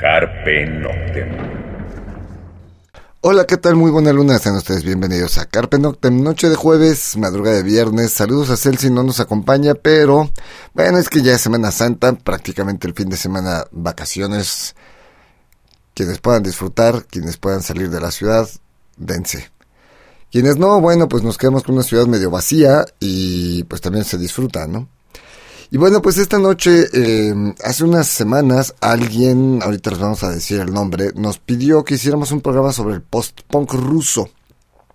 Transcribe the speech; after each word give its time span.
Carpe 0.00 0.66
Noctem. 0.66 1.28
Hola, 3.22 3.46
¿qué 3.46 3.56
tal? 3.56 3.74
Muy 3.74 3.90
buena 3.90 4.12
luna, 4.12 4.38
sean 4.38 4.54
ustedes 4.54 4.84
bienvenidos 4.84 5.38
a 5.38 5.46
Carpe 5.46 5.80
Noctem, 5.80 6.22
noche 6.22 6.48
de 6.48 6.54
jueves, 6.54 7.16
madrugada 7.16 7.56
de 7.56 7.64
viernes. 7.64 8.12
Saludos 8.12 8.50
a 8.50 8.56
Celsi, 8.56 8.90
no 8.90 9.02
nos 9.02 9.18
acompaña, 9.18 9.74
pero 9.74 10.30
bueno, 10.72 10.98
es 10.98 11.08
que 11.08 11.22
ya 11.22 11.34
es 11.34 11.40
Semana 11.40 11.72
Santa, 11.72 12.12
prácticamente 12.12 12.86
el 12.86 12.94
fin 12.94 13.08
de 13.08 13.16
semana, 13.16 13.64
vacaciones. 13.72 14.76
Quienes 15.94 16.20
puedan 16.20 16.44
disfrutar, 16.44 17.06
quienes 17.06 17.38
puedan 17.38 17.62
salir 17.62 17.90
de 17.90 18.00
la 18.00 18.12
ciudad, 18.12 18.48
dense. 18.96 19.53
Quienes 20.34 20.56
no, 20.56 20.80
bueno, 20.80 21.08
pues 21.08 21.22
nos 21.22 21.38
quedamos 21.38 21.62
con 21.62 21.76
una 21.76 21.84
ciudad 21.84 22.08
medio 22.08 22.28
vacía 22.28 22.84
y 22.98 23.62
pues 23.62 23.80
también 23.80 24.04
se 24.04 24.18
disfruta, 24.18 24.66
¿no? 24.66 24.88
Y 25.70 25.76
bueno, 25.78 26.02
pues 26.02 26.18
esta 26.18 26.40
noche, 26.40 26.88
eh, 26.92 27.54
hace 27.62 27.84
unas 27.84 28.08
semanas, 28.08 28.74
alguien, 28.80 29.60
ahorita 29.62 29.90
les 29.90 30.00
vamos 30.00 30.24
a 30.24 30.30
decir 30.30 30.58
el 30.58 30.74
nombre, 30.74 31.12
nos 31.14 31.38
pidió 31.38 31.84
que 31.84 31.94
hiciéramos 31.94 32.32
un 32.32 32.40
programa 32.40 32.72
sobre 32.72 32.96
el 32.96 33.02
post-punk 33.02 33.74
ruso. 33.74 34.28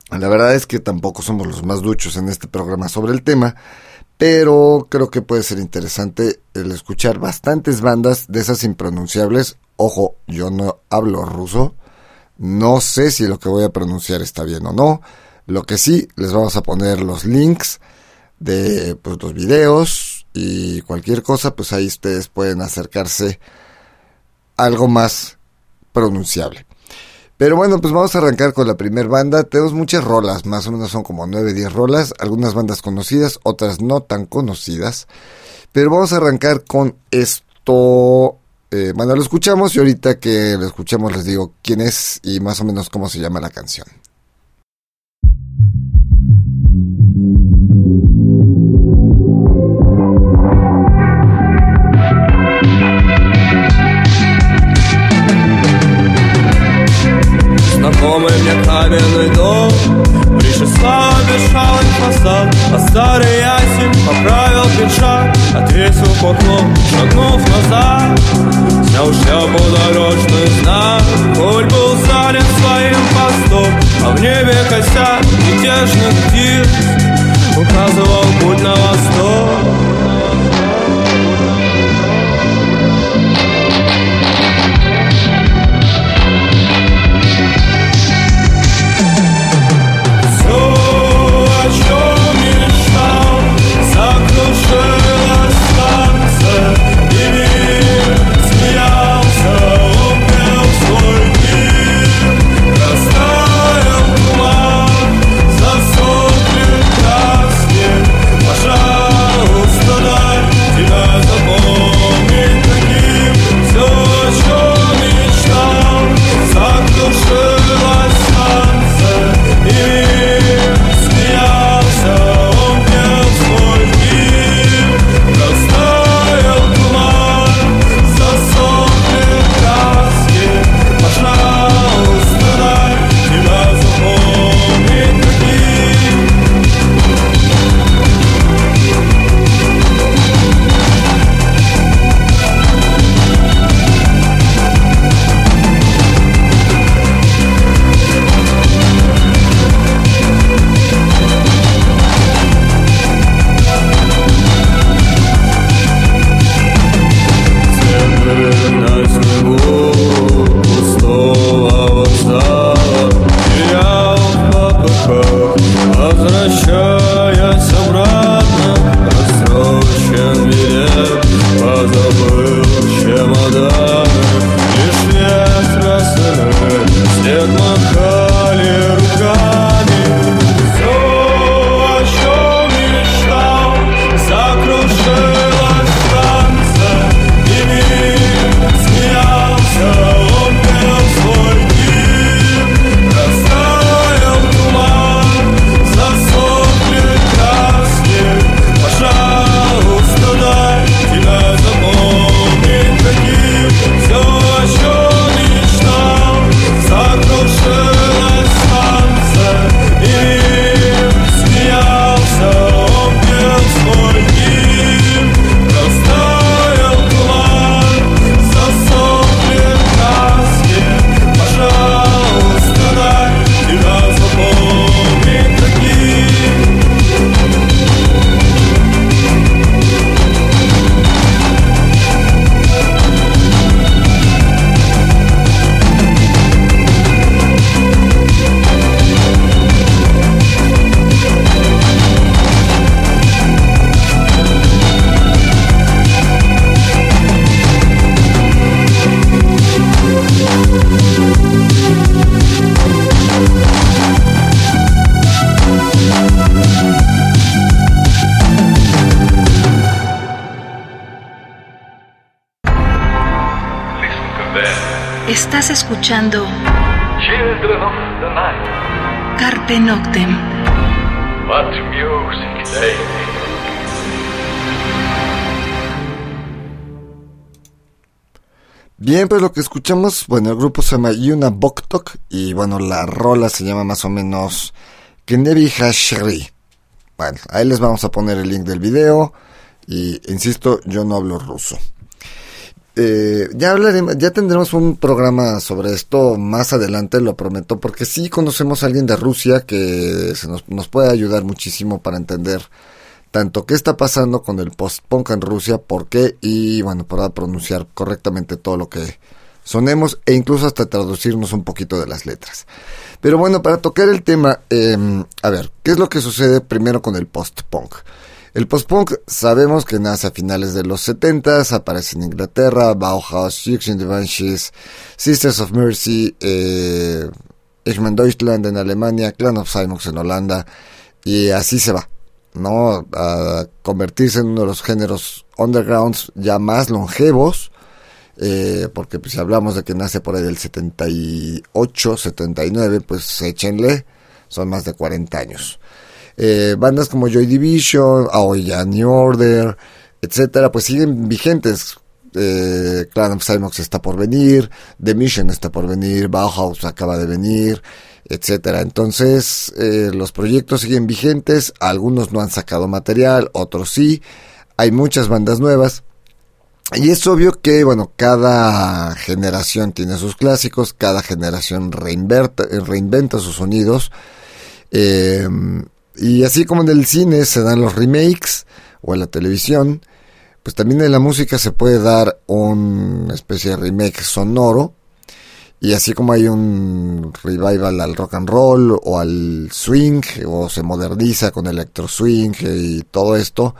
La 0.09 0.27
verdad 0.27 0.55
es 0.55 0.67
que 0.67 0.79
tampoco 0.79 1.21
somos 1.21 1.47
los 1.47 1.63
más 1.63 1.81
duchos 1.81 2.17
en 2.17 2.27
este 2.27 2.49
programa 2.49 2.89
sobre 2.89 3.13
el 3.13 3.23
tema, 3.23 3.55
pero 4.17 4.87
creo 4.89 5.09
que 5.09 5.21
puede 5.21 5.43
ser 5.43 5.59
interesante 5.59 6.41
el 6.53 6.69
escuchar 6.73 7.17
bastantes 7.17 7.79
bandas 7.79 8.25
de 8.27 8.41
esas 8.41 8.65
impronunciables. 8.65 9.55
Ojo, 9.77 10.15
yo 10.27 10.51
no 10.51 10.79
hablo 10.89 11.23
ruso, 11.23 11.75
no 12.37 12.81
sé 12.81 13.09
si 13.09 13.25
lo 13.25 13.39
que 13.39 13.47
voy 13.47 13.63
a 13.63 13.69
pronunciar 13.69 14.21
está 14.21 14.43
bien 14.43 14.65
o 14.65 14.73
no. 14.73 15.01
Lo 15.49 15.63
que 15.63 15.77
sí, 15.77 16.07
les 16.15 16.31
vamos 16.31 16.55
a 16.55 16.63
poner 16.63 17.01
los 17.01 17.25
links 17.25 17.79
de 18.39 18.95
pues, 18.95 19.17
los 19.21 19.33
videos, 19.33 20.19
y 20.33 20.81
cualquier 20.81 21.23
cosa, 21.23 21.55
pues 21.55 21.73
ahí 21.73 21.87
ustedes 21.87 22.27
pueden 22.27 22.61
acercarse 22.61 23.39
algo 24.57 24.87
más 24.87 25.37
pronunciable. 25.91 26.65
Pero 27.37 27.55
bueno, 27.55 27.79
pues 27.79 27.93
vamos 27.93 28.13
a 28.15 28.17
arrancar 28.19 28.53
con 28.53 28.67
la 28.67 28.75
primer 28.75 29.07
banda. 29.07 29.43
Tenemos 29.43 29.73
muchas 29.73 30.03
rolas, 30.03 30.45
más 30.45 30.67
o 30.67 30.71
menos 30.71 30.91
son 30.91 31.03
como 31.03 31.25
9, 31.25 31.53
10 31.53 31.73
rolas, 31.73 32.13
algunas 32.19 32.53
bandas 32.53 32.81
conocidas, 32.81 33.39
otras 33.43 33.81
no 33.81 34.01
tan 34.01 34.25
conocidas. 34.25 35.07
Pero 35.71 35.89
vamos 35.89 36.11
a 36.11 36.17
arrancar 36.17 36.65
con 36.65 36.97
esto. 37.11 38.37
Eh, 38.71 38.93
bueno, 38.95 39.15
lo 39.15 39.21
escuchamos 39.21 39.75
y 39.75 39.79
ahorita 39.79 40.19
que 40.19 40.57
lo 40.59 40.67
escuchamos 40.67 41.15
les 41.15 41.25
digo 41.25 41.53
quién 41.63 41.81
es 41.81 42.19
y 42.23 42.39
más 42.39 42.59
o 42.59 42.65
menos 42.65 42.89
cómo 42.89 43.09
se 43.09 43.19
llama 43.19 43.39
la 43.39 43.49
canción. 43.49 43.87
Знакомый 57.99 58.31
мне 58.39 58.63
каменный 58.63 59.35
дом. 59.35 59.69
Причесал 60.39 61.11
обещалый 61.19 61.85
фасад 61.99 62.55
А 62.73 62.79
старый 62.87 63.39
ясень 63.39 64.07
поправил 64.07 64.63
пиджак. 64.77 65.35
Ответил 65.53 66.07
поклон, 66.21 66.73
шагнув 66.91 67.41
назад. 67.41 68.19
Снял 68.87 69.13
шляпу 69.13 69.63
дорожный 69.75 70.47
знак. 70.61 71.01
Путь 71.35 71.65
был 71.65 71.97
занят 72.07 72.45
своим 72.61 73.01
постом. 73.15 73.73
А 74.05 74.11
в 74.11 74.21
небе 74.21 74.55
косяк 74.69 75.25
мятежных 75.45 76.13
птиц. 76.27 76.69
Указывал 77.57 78.23
путь 78.41 78.61
на 78.63 78.71
восток 78.75 79.78
Estás 265.49 265.71
escuchando 265.71 266.45
Children 267.25 267.81
of 267.81 267.93
the 268.21 268.29
night, 268.35 269.39
Carpe 269.39 269.79
Noctem. 269.79 270.29
what 271.47 271.65
music 271.89 272.79
they. 272.79 272.95
Bien, 278.97 279.27
pues 279.27 279.41
lo 279.41 279.51
que 279.51 279.61
escuchamos, 279.61 280.27
bueno, 280.27 280.51
el 280.51 280.55
grupo 280.55 280.83
se 280.83 280.91
llama 280.91 281.13
Yuna 281.13 281.49
Boktok 281.49 282.17
y 282.29 282.53
bueno, 282.53 282.77
la 282.77 283.07
rola 283.07 283.49
se 283.49 283.63
llama 283.63 283.83
más 283.83 284.05
o 284.05 284.09
menos 284.09 284.75
Kenevi 285.25 285.67
Hashri. 285.67 286.47
Bueno, 287.17 287.39
ahí 287.49 287.65
les 287.65 287.79
vamos 287.79 288.03
a 288.03 288.11
poner 288.11 288.37
el 288.37 288.49
link 288.49 288.65
del 288.65 288.79
video 288.79 289.33
y 289.87 290.21
insisto, 290.31 290.79
yo 290.85 291.03
no 291.03 291.15
hablo 291.15 291.39
ruso. 291.39 291.79
Eh, 292.95 293.49
ya 293.55 293.71
hablaremos, 293.71 294.17
ya 294.17 294.31
tendremos 294.31 294.73
un 294.73 294.97
programa 294.97 295.59
sobre 295.59 295.93
esto 295.93 296.37
más 296.37 296.73
adelante, 296.73 297.21
lo 297.21 297.35
prometo, 297.35 297.79
porque 297.79 298.05
sí 298.05 298.29
conocemos 298.29 298.83
a 298.83 298.87
alguien 298.87 299.05
de 299.05 299.15
Rusia 299.15 299.61
que 299.61 300.33
se 300.35 300.47
nos, 300.47 300.67
nos 300.67 300.87
puede 300.87 301.09
ayudar 301.09 301.43
muchísimo 301.43 302.01
para 302.01 302.17
entender 302.17 302.61
tanto 303.31 303.65
qué 303.65 303.75
está 303.75 303.95
pasando 303.95 304.41
con 304.41 304.59
el 304.59 304.71
post-punk 304.71 305.29
en 305.29 305.41
Rusia, 305.41 305.77
por 305.77 306.07
qué, 306.07 306.37
y 306.41 306.81
bueno, 306.81 307.05
para 307.05 307.29
pronunciar 307.29 307.87
correctamente 307.93 308.57
todo 308.57 308.75
lo 308.75 308.89
que 308.89 309.19
sonemos 309.63 310.19
e 310.25 310.33
incluso 310.33 310.65
hasta 310.65 310.87
traducirnos 310.87 311.53
un 311.53 311.63
poquito 311.63 311.99
de 311.99 312.07
las 312.07 312.25
letras. 312.25 312.65
Pero 313.21 313.37
bueno, 313.37 313.61
para 313.61 313.77
tocar 313.77 314.09
el 314.09 314.23
tema, 314.23 314.61
eh, 314.69 314.97
a 315.43 315.49
ver, 315.49 315.71
¿qué 315.83 315.91
es 315.91 315.99
lo 315.99 316.09
que 316.09 316.21
sucede 316.21 316.59
primero 316.61 317.01
con 317.01 317.15
el 317.15 317.27
post-punk? 317.27 317.95
El 318.53 318.67
post-punk 318.67 319.13
sabemos 319.27 319.85
que 319.85 319.99
nace 319.99 320.27
a 320.27 320.31
finales 320.31 320.73
de 320.73 320.83
los 320.83 321.01
70 321.01 321.61
aparece 321.71 322.17
en 322.17 322.23
Inglaterra, 322.23 322.95
Bauhaus, 322.95 323.53
Six 323.53 323.87
in 323.89 323.99
the 323.99 324.05
Banshees, 324.05 324.71
Sisters 325.17 325.59
of 325.59 325.71
Mercy, 325.71 326.35
eh, 326.39 327.29
Deutschland 327.85 328.65
en 328.65 328.77
Alemania, 328.77 329.31
Clan 329.33 329.57
of 329.57 329.69
Simox 329.69 330.07
en 330.07 330.17
Holanda, 330.17 330.65
y 331.23 331.49
así 331.49 331.79
se 331.79 331.91
va. 331.91 332.09
¿no? 332.55 333.07
A 333.13 333.65
convertirse 333.83 334.39
en 334.39 334.47
uno 334.47 334.61
de 334.61 334.67
los 334.67 334.81
géneros 334.81 335.45
undergrounds 335.57 336.31
ya 336.35 336.57
más 336.57 336.89
longevos, 336.89 337.71
eh, 338.37 338.87
porque 338.93 339.19
pues, 339.19 339.33
si 339.33 339.39
hablamos 339.39 339.75
de 339.75 339.83
que 339.83 339.93
nace 339.93 340.21
por 340.21 340.35
ahí 340.35 340.43
del 340.43 340.57
78, 340.57 342.17
79, 342.17 343.01
pues 343.01 343.41
échenle, 343.41 344.05
son 344.47 344.69
más 344.69 344.85
de 344.85 344.93
40 344.93 345.37
años. 345.37 345.79
Eh, 346.41 346.75
bandas 346.79 347.09
como 347.09 347.27
Joy 347.27 347.45
Division, 347.45 348.29
Aoya 348.31 348.85
New 348.85 349.11
Order, 349.11 349.75
etcétera, 350.21 350.71
pues 350.71 350.85
siguen 350.85 351.27
vigentes. 351.27 351.97
Eh, 352.33 353.07
Clan 353.11 353.33
of 353.33 353.43
Simox 353.43 353.79
está 353.79 354.01
por 354.01 354.15
venir, 354.15 354.69
The 355.03 355.15
Mission 355.15 355.49
está 355.49 355.69
por 355.69 355.85
venir, 355.85 356.29
Bauhaus 356.29 356.85
acaba 356.85 357.17
de 357.17 357.25
venir, 357.25 357.81
etcétera. 358.23 358.79
Entonces, 358.79 359.73
eh, 359.77 360.11
los 360.13 360.31
proyectos 360.31 360.81
siguen 360.81 361.07
vigentes, 361.07 361.73
algunos 361.81 362.31
no 362.31 362.39
han 362.39 362.51
sacado 362.51 362.87
material, 362.87 363.49
otros 363.51 363.89
sí. 363.89 364.21
Hay 364.77 364.91
muchas 364.91 365.27
bandas 365.27 365.59
nuevas. 365.59 366.03
Y 366.95 367.09
es 367.09 367.27
obvio 367.27 367.59
que, 367.61 367.83
bueno, 367.83 368.13
cada 368.15 369.13
generación 369.15 369.91
tiene 369.91 370.17
sus 370.17 370.37
clásicos, 370.37 370.93
cada 370.93 371.21
generación 371.21 371.91
reinventa, 371.91 372.63
reinventa 372.63 373.39
sus 373.39 373.55
sonidos. 373.55 374.09
Eh, 374.91 375.45
y 376.19 376.43
así 376.43 376.65
como 376.65 376.81
en 376.81 376.89
el 376.89 377.05
cine 377.05 377.45
se 377.45 377.63
dan 377.63 377.81
los 377.81 377.95
remakes 377.95 378.65
o 379.01 379.13
en 379.13 379.21
la 379.21 379.27
televisión, 379.27 380.01
pues 380.63 380.75
también 380.75 381.01
en 381.01 381.11
la 381.11 381.19
música 381.19 381.57
se 381.57 381.71
puede 381.71 381.99
dar 381.99 382.39
una 382.47 383.33
especie 383.33 383.71
de 383.71 383.77
remake 383.77 384.21
sonoro. 384.21 384.93
Y 385.81 385.93
así 385.93 386.13
como 386.13 386.33
hay 386.33 386.45
un 386.47 387.31
revival 387.41 388.01
al 388.01 388.13
rock 388.13 388.33
and 388.33 388.49
roll 388.49 388.99
o 389.01 389.17
al 389.17 389.69
swing, 389.71 390.21
o 390.45 390.67
se 390.67 390.83
moderniza 390.83 391.51
con 391.51 391.67
electro 391.67 392.05
swing 392.05 392.51
y 392.59 393.01
todo 393.03 393.37
esto, 393.37 393.75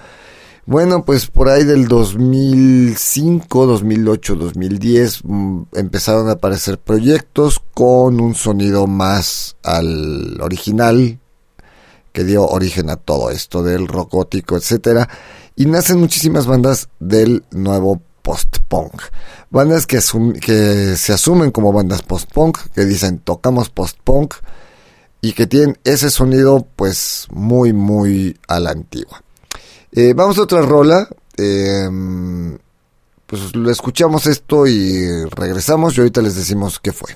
bueno, 0.65 1.03
pues 1.03 1.25
por 1.25 1.49
ahí 1.49 1.63
del 1.63 1.87
2005, 1.87 3.65
2008, 3.65 4.35
2010 4.35 5.25
mmm, 5.25 5.63
empezaron 5.73 6.29
a 6.29 6.33
aparecer 6.33 6.77
proyectos 6.77 7.59
con 7.73 8.21
un 8.21 8.35
sonido 8.35 8.85
más 8.85 9.57
al 9.63 10.39
original 10.39 11.19
que 12.11 12.23
dio 12.23 12.45
origen 12.45 12.89
a 12.89 12.95
todo 12.95 13.29
esto 13.31 13.63
del 13.63 13.87
rock 13.87 14.11
gótico, 14.11 14.57
etcétera, 14.57 15.09
y 15.55 15.65
nacen 15.65 15.99
muchísimas 15.99 16.45
bandas 16.45 16.89
del 16.99 17.43
nuevo 17.51 18.01
post-punk. 18.21 19.01
Bandas 19.49 19.87
que, 19.87 19.99
que 20.41 20.95
se 20.95 21.13
asumen 21.13 21.51
como 21.51 21.73
bandas 21.73 22.01
post-punk, 22.01 22.57
que 22.73 22.85
dicen 22.85 23.19
tocamos 23.19 23.69
post-punk 23.69 24.35
y 25.21 25.33
que 25.33 25.47
tienen 25.47 25.77
ese 25.83 26.09
sonido 26.09 26.65
pues 26.75 27.27
muy 27.31 27.73
muy 27.73 28.37
a 28.47 28.59
la 28.59 28.71
antigua. 28.71 29.23
Eh, 29.91 30.13
vamos 30.15 30.37
a 30.37 30.43
otra 30.43 30.61
rola. 30.61 31.07
Eh, 31.37 31.89
pues 33.25 33.55
lo 33.55 33.69
escuchamos 33.69 34.25
esto 34.25 34.65
y 34.65 35.23
regresamos 35.25 35.95
y 35.95 36.01
ahorita 36.01 36.21
les 36.21 36.35
decimos 36.35 36.79
qué 36.79 36.91
fue. 36.91 37.15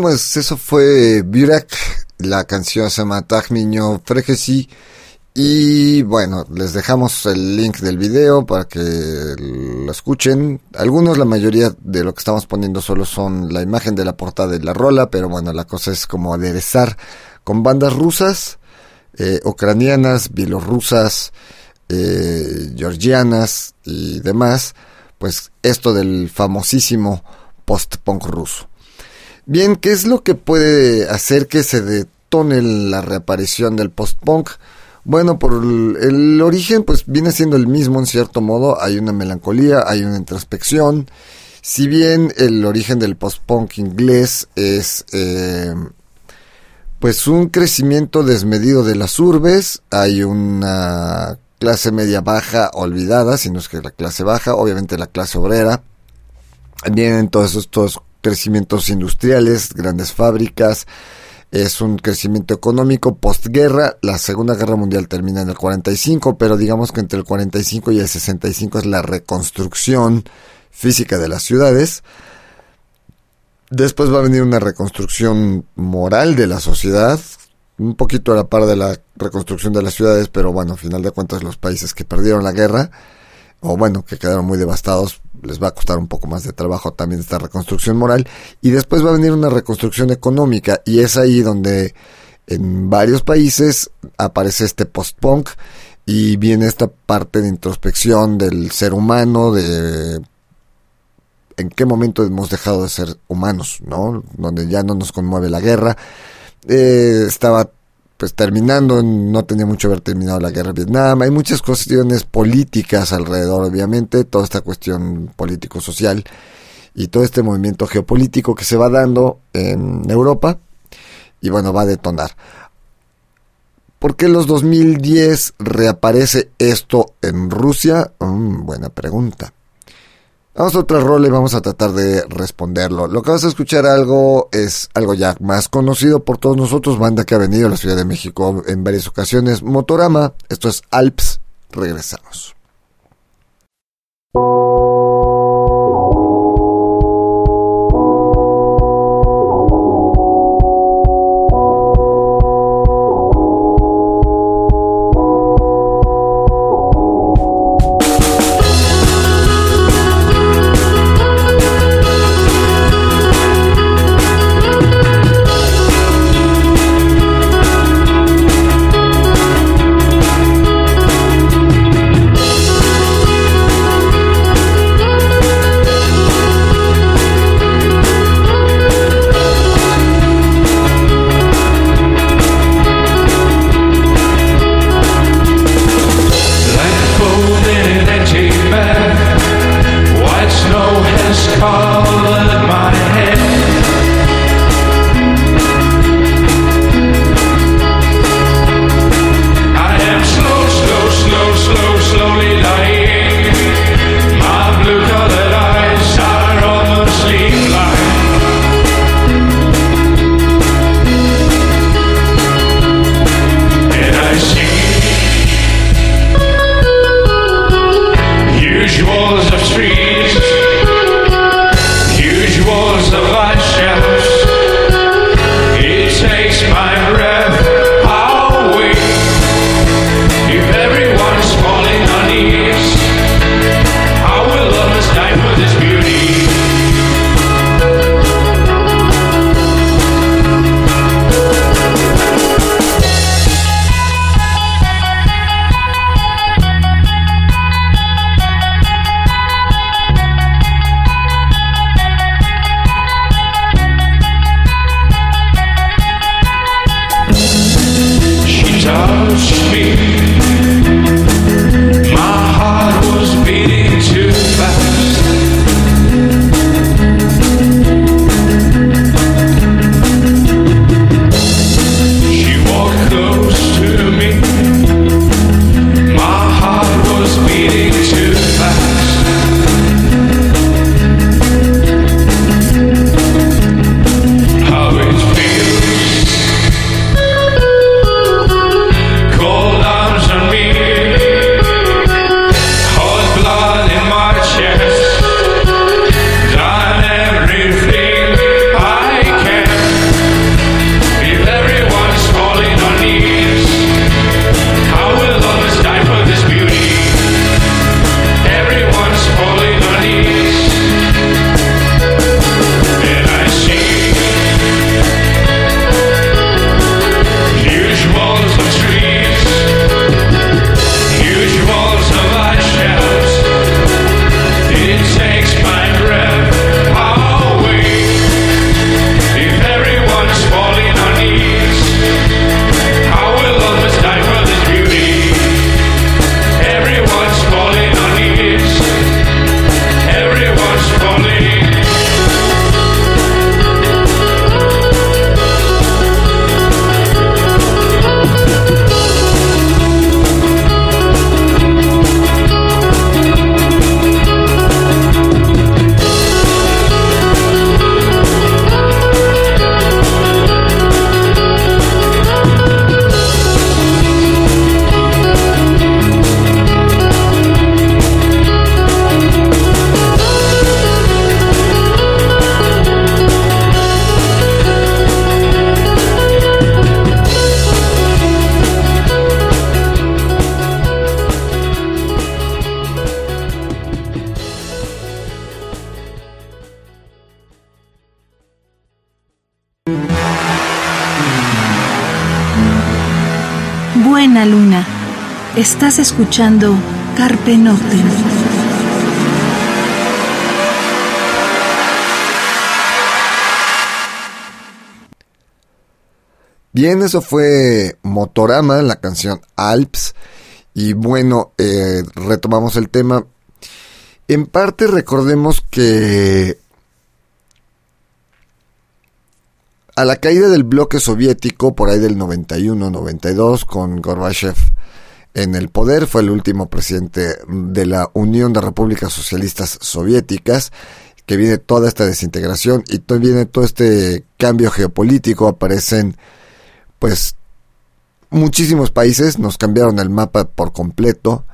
Pues 0.00 0.36
eso 0.36 0.56
fue 0.56 1.22
Burak, 1.22 1.68
la 2.18 2.44
canción 2.44 2.88
se 2.88 3.02
llama 3.02 3.22
Tag 3.22 3.50
Miño 3.50 4.00
Frejesi. 4.04 4.68
Y 5.34 6.02
bueno, 6.02 6.46
les 6.54 6.72
dejamos 6.72 7.26
el 7.26 7.56
link 7.56 7.78
del 7.78 7.98
video 7.98 8.46
para 8.46 8.66
que 8.66 8.78
lo 8.78 9.90
escuchen. 9.90 10.60
Algunos, 10.74 11.18
la 11.18 11.24
mayoría 11.24 11.74
de 11.80 12.04
lo 12.04 12.14
que 12.14 12.20
estamos 12.20 12.46
poniendo 12.46 12.80
solo 12.80 13.04
son 13.04 13.52
la 13.52 13.60
imagen 13.60 13.94
de 13.94 14.04
la 14.04 14.16
portada 14.16 14.48
de 14.48 14.60
la 14.64 14.72
rola, 14.72 15.10
pero 15.10 15.28
bueno, 15.28 15.52
la 15.52 15.64
cosa 15.64 15.90
es 15.90 16.06
como 16.06 16.32
aderezar 16.32 16.96
con 17.42 17.62
bandas 17.62 17.92
rusas, 17.92 18.58
eh, 19.16 19.40
ucranianas, 19.44 20.32
bielorrusas, 20.32 21.32
eh, 21.88 22.72
georgianas 22.76 23.74
y 23.84 24.20
demás, 24.20 24.74
pues 25.18 25.50
esto 25.62 25.92
del 25.92 26.30
famosísimo 26.30 27.22
post-punk 27.64 28.26
ruso. 28.26 28.68
Bien, 29.50 29.76
¿qué 29.76 29.92
es 29.92 30.06
lo 30.06 30.22
que 30.22 30.34
puede 30.34 31.08
hacer 31.08 31.46
que 31.46 31.62
se 31.62 31.80
detone 31.80 32.60
la 32.60 33.00
reaparición 33.00 33.76
del 33.76 33.88
post-punk? 33.88 34.50
Bueno, 35.04 35.38
por 35.38 35.54
el, 35.54 36.42
origen, 36.42 36.84
pues 36.84 37.04
viene 37.06 37.32
siendo 37.32 37.56
el 37.56 37.66
mismo 37.66 37.98
en 37.98 38.04
cierto 38.04 38.42
modo. 38.42 38.78
Hay 38.78 38.98
una 38.98 39.14
melancolía, 39.14 39.84
hay 39.86 40.04
una 40.04 40.18
introspección. 40.18 41.08
Si 41.62 41.88
bien 41.88 42.30
el 42.36 42.62
origen 42.66 42.98
del 42.98 43.16
post-punk 43.16 43.78
inglés 43.78 44.48
es 44.54 45.06
eh, 45.14 45.74
pues 46.98 47.26
un 47.26 47.48
crecimiento 47.48 48.24
desmedido 48.24 48.84
de 48.84 48.96
las 48.96 49.18
urbes, 49.18 49.80
hay 49.90 50.24
una 50.24 51.38
clase 51.58 51.90
media 51.90 52.20
baja 52.20 52.70
olvidada, 52.74 53.38
si 53.38 53.48
no 53.48 53.60
es 53.60 53.70
que 53.70 53.80
la 53.80 53.92
clase 53.92 54.24
baja, 54.24 54.56
obviamente 54.56 54.98
la 54.98 55.06
clase 55.06 55.38
obrera. 55.38 55.82
Vienen 56.92 57.30
todos 57.30 57.54
estos 57.54 58.02
crecimientos 58.28 58.90
industriales, 58.90 59.72
grandes 59.72 60.12
fábricas, 60.12 60.86
es 61.50 61.80
un 61.80 61.96
crecimiento 61.96 62.52
económico 62.52 63.16
postguerra. 63.16 63.96
La 64.02 64.18
Segunda 64.18 64.54
Guerra 64.54 64.76
Mundial 64.76 65.08
termina 65.08 65.40
en 65.40 65.48
el 65.48 65.56
45, 65.56 66.36
pero 66.36 66.58
digamos 66.58 66.92
que 66.92 67.00
entre 67.00 67.18
el 67.18 67.24
45 67.24 67.90
y 67.92 68.00
el 68.00 68.06
65 68.06 68.80
es 68.80 68.86
la 68.86 69.00
reconstrucción 69.00 70.24
física 70.70 71.16
de 71.16 71.28
las 71.28 71.42
ciudades. 71.42 72.02
Después 73.70 74.12
va 74.12 74.18
a 74.18 74.22
venir 74.22 74.42
una 74.42 74.58
reconstrucción 74.60 75.64
moral 75.74 76.36
de 76.36 76.48
la 76.48 76.60
sociedad, 76.60 77.18
un 77.78 77.94
poquito 77.94 78.32
a 78.32 78.36
la 78.36 78.44
par 78.44 78.66
de 78.66 78.76
la 78.76 79.00
reconstrucción 79.16 79.72
de 79.72 79.82
las 79.82 79.94
ciudades, 79.94 80.28
pero 80.28 80.52
bueno, 80.52 80.72
al 80.72 80.78
final 80.78 81.00
de 81.00 81.12
cuentas 81.12 81.42
los 81.42 81.56
países 81.56 81.94
que 81.94 82.04
perdieron 82.04 82.44
la 82.44 82.52
guerra, 82.52 82.90
o 83.60 83.78
bueno, 83.78 84.04
que 84.04 84.18
quedaron 84.18 84.44
muy 84.44 84.58
devastados, 84.58 85.22
les 85.42 85.62
va 85.62 85.68
a 85.68 85.74
costar 85.74 85.98
un 85.98 86.08
poco 86.08 86.26
más 86.26 86.44
de 86.44 86.52
trabajo 86.52 86.92
también 86.92 87.20
esta 87.20 87.38
reconstrucción 87.38 87.96
moral. 87.96 88.26
Y 88.60 88.70
después 88.70 89.04
va 89.04 89.10
a 89.10 89.14
venir 89.14 89.32
una 89.32 89.50
reconstrucción 89.50 90.10
económica, 90.10 90.80
y 90.84 91.00
es 91.00 91.16
ahí 91.16 91.40
donde 91.40 91.94
en 92.46 92.88
varios 92.90 93.22
países 93.22 93.90
aparece 94.16 94.64
este 94.64 94.86
post-punk 94.86 95.50
y 96.06 96.36
viene 96.36 96.66
esta 96.66 96.86
parte 96.88 97.42
de 97.42 97.48
introspección 97.48 98.38
del 98.38 98.70
ser 98.70 98.94
humano, 98.94 99.52
de 99.52 100.22
en 101.58 101.68
qué 101.70 101.84
momento 101.84 102.24
hemos 102.24 102.48
dejado 102.48 102.84
de 102.84 102.88
ser 102.88 103.18
humanos, 103.26 103.80
¿no? 103.84 104.22
Donde 104.36 104.68
ya 104.68 104.82
no 104.82 104.94
nos 104.94 105.12
conmueve 105.12 105.50
la 105.50 105.60
guerra. 105.60 105.96
Eh, 106.66 107.24
estaba 107.26 107.70
pues 108.18 108.34
terminando, 108.34 109.00
no 109.00 109.44
tenía 109.44 109.64
mucho 109.64 109.86
haber 109.86 110.00
terminado 110.00 110.40
la 110.40 110.50
guerra 110.50 110.72
de 110.72 110.84
Vietnam, 110.84 111.22
hay 111.22 111.30
muchas 111.30 111.62
cuestiones 111.62 112.24
políticas 112.24 113.12
alrededor, 113.12 113.64
obviamente, 113.64 114.24
toda 114.24 114.44
esta 114.44 114.60
cuestión 114.60 115.32
político-social 115.36 116.24
y 116.94 117.06
todo 117.06 117.22
este 117.22 117.44
movimiento 117.44 117.86
geopolítico 117.86 118.56
que 118.56 118.64
se 118.64 118.76
va 118.76 118.90
dando 118.90 119.38
en 119.52 120.10
Europa 120.10 120.58
y 121.40 121.48
bueno, 121.48 121.72
va 121.72 121.82
a 121.82 121.86
detonar. 121.86 122.32
¿Por 124.00 124.16
qué 124.16 124.26
en 124.26 124.32
los 124.32 124.48
2010 124.48 125.54
reaparece 125.60 126.50
esto 126.58 127.14
en 127.22 127.50
Rusia? 127.50 128.12
Mm, 128.18 128.66
buena 128.66 128.88
pregunta. 128.88 129.52
Vamos 130.58 130.74
a 130.74 130.80
otra 130.80 130.98
rol 130.98 131.24
y 131.24 131.28
vamos 131.30 131.54
a 131.54 131.60
tratar 131.60 131.92
de 131.92 132.24
responderlo. 132.28 133.06
Lo 133.06 133.22
que 133.22 133.30
vas 133.30 133.44
a 133.44 133.48
escuchar 133.48 133.86
algo 133.86 134.48
es 134.50 134.90
algo 134.92 135.14
ya 135.14 135.36
más 135.38 135.68
conocido 135.68 136.24
por 136.24 136.38
todos 136.38 136.56
nosotros, 136.56 136.98
banda 136.98 137.22
que 137.22 137.36
ha 137.36 137.38
venido 137.38 137.68
a 137.68 137.70
la 137.70 137.76
Ciudad 137.76 137.94
de 137.94 138.04
México 138.04 138.64
en 138.66 138.82
varias 138.82 139.06
ocasiones, 139.06 139.62
Motorama, 139.62 140.32
esto 140.48 140.68
es 140.68 140.82
Alps, 140.90 141.40
regresamos. 141.70 142.56
Luna. 394.48 394.86
Estás 395.56 395.98
escuchando 395.98 396.74
Carpe 397.16 397.56
Noctem. 397.56 398.04
Bien, 406.72 407.02
eso 407.02 407.20
fue 407.20 407.98
Motorama, 408.02 408.82
la 408.82 409.00
canción 409.00 409.40
Alps. 409.56 410.14
Y 410.74 410.92
bueno, 410.92 411.52
eh, 411.58 412.02
retomamos 412.14 412.76
el 412.76 412.88
tema. 412.88 413.26
En 414.28 414.46
parte 414.46 414.86
recordemos 414.86 415.64
que 415.70 416.58
a 419.98 420.04
la 420.04 420.14
caída 420.14 420.48
del 420.48 420.62
bloque 420.62 421.00
soviético, 421.00 421.74
por 421.74 421.90
ahí 421.90 421.98
del 421.98 422.16
91-92, 422.16 423.64
con 423.64 424.00
Gorbachev 424.00 424.54
en 425.34 425.56
el 425.56 425.70
poder, 425.70 426.06
fue 426.06 426.20
el 426.20 426.30
último 426.30 426.70
presidente 426.70 427.36
de 427.48 427.84
la 427.84 428.08
Unión 428.12 428.52
de 428.52 428.60
Repúblicas 428.60 429.12
Socialistas 429.12 429.76
Soviéticas, 429.80 430.70
que 431.26 431.36
viene 431.36 431.58
toda 431.58 431.88
esta 431.88 432.06
desintegración 432.06 432.84
y 432.86 433.02
viene 433.18 433.46
todo 433.46 433.64
este 433.64 434.24
cambio 434.36 434.70
geopolítico, 434.70 435.48
aparecen 435.48 436.16
pues 437.00 437.34
muchísimos 438.30 438.92
países, 438.92 439.40
nos 439.40 439.58
cambiaron 439.58 439.98
el 439.98 440.10
mapa 440.10 440.44
por 440.44 440.72
completo, 440.72 441.44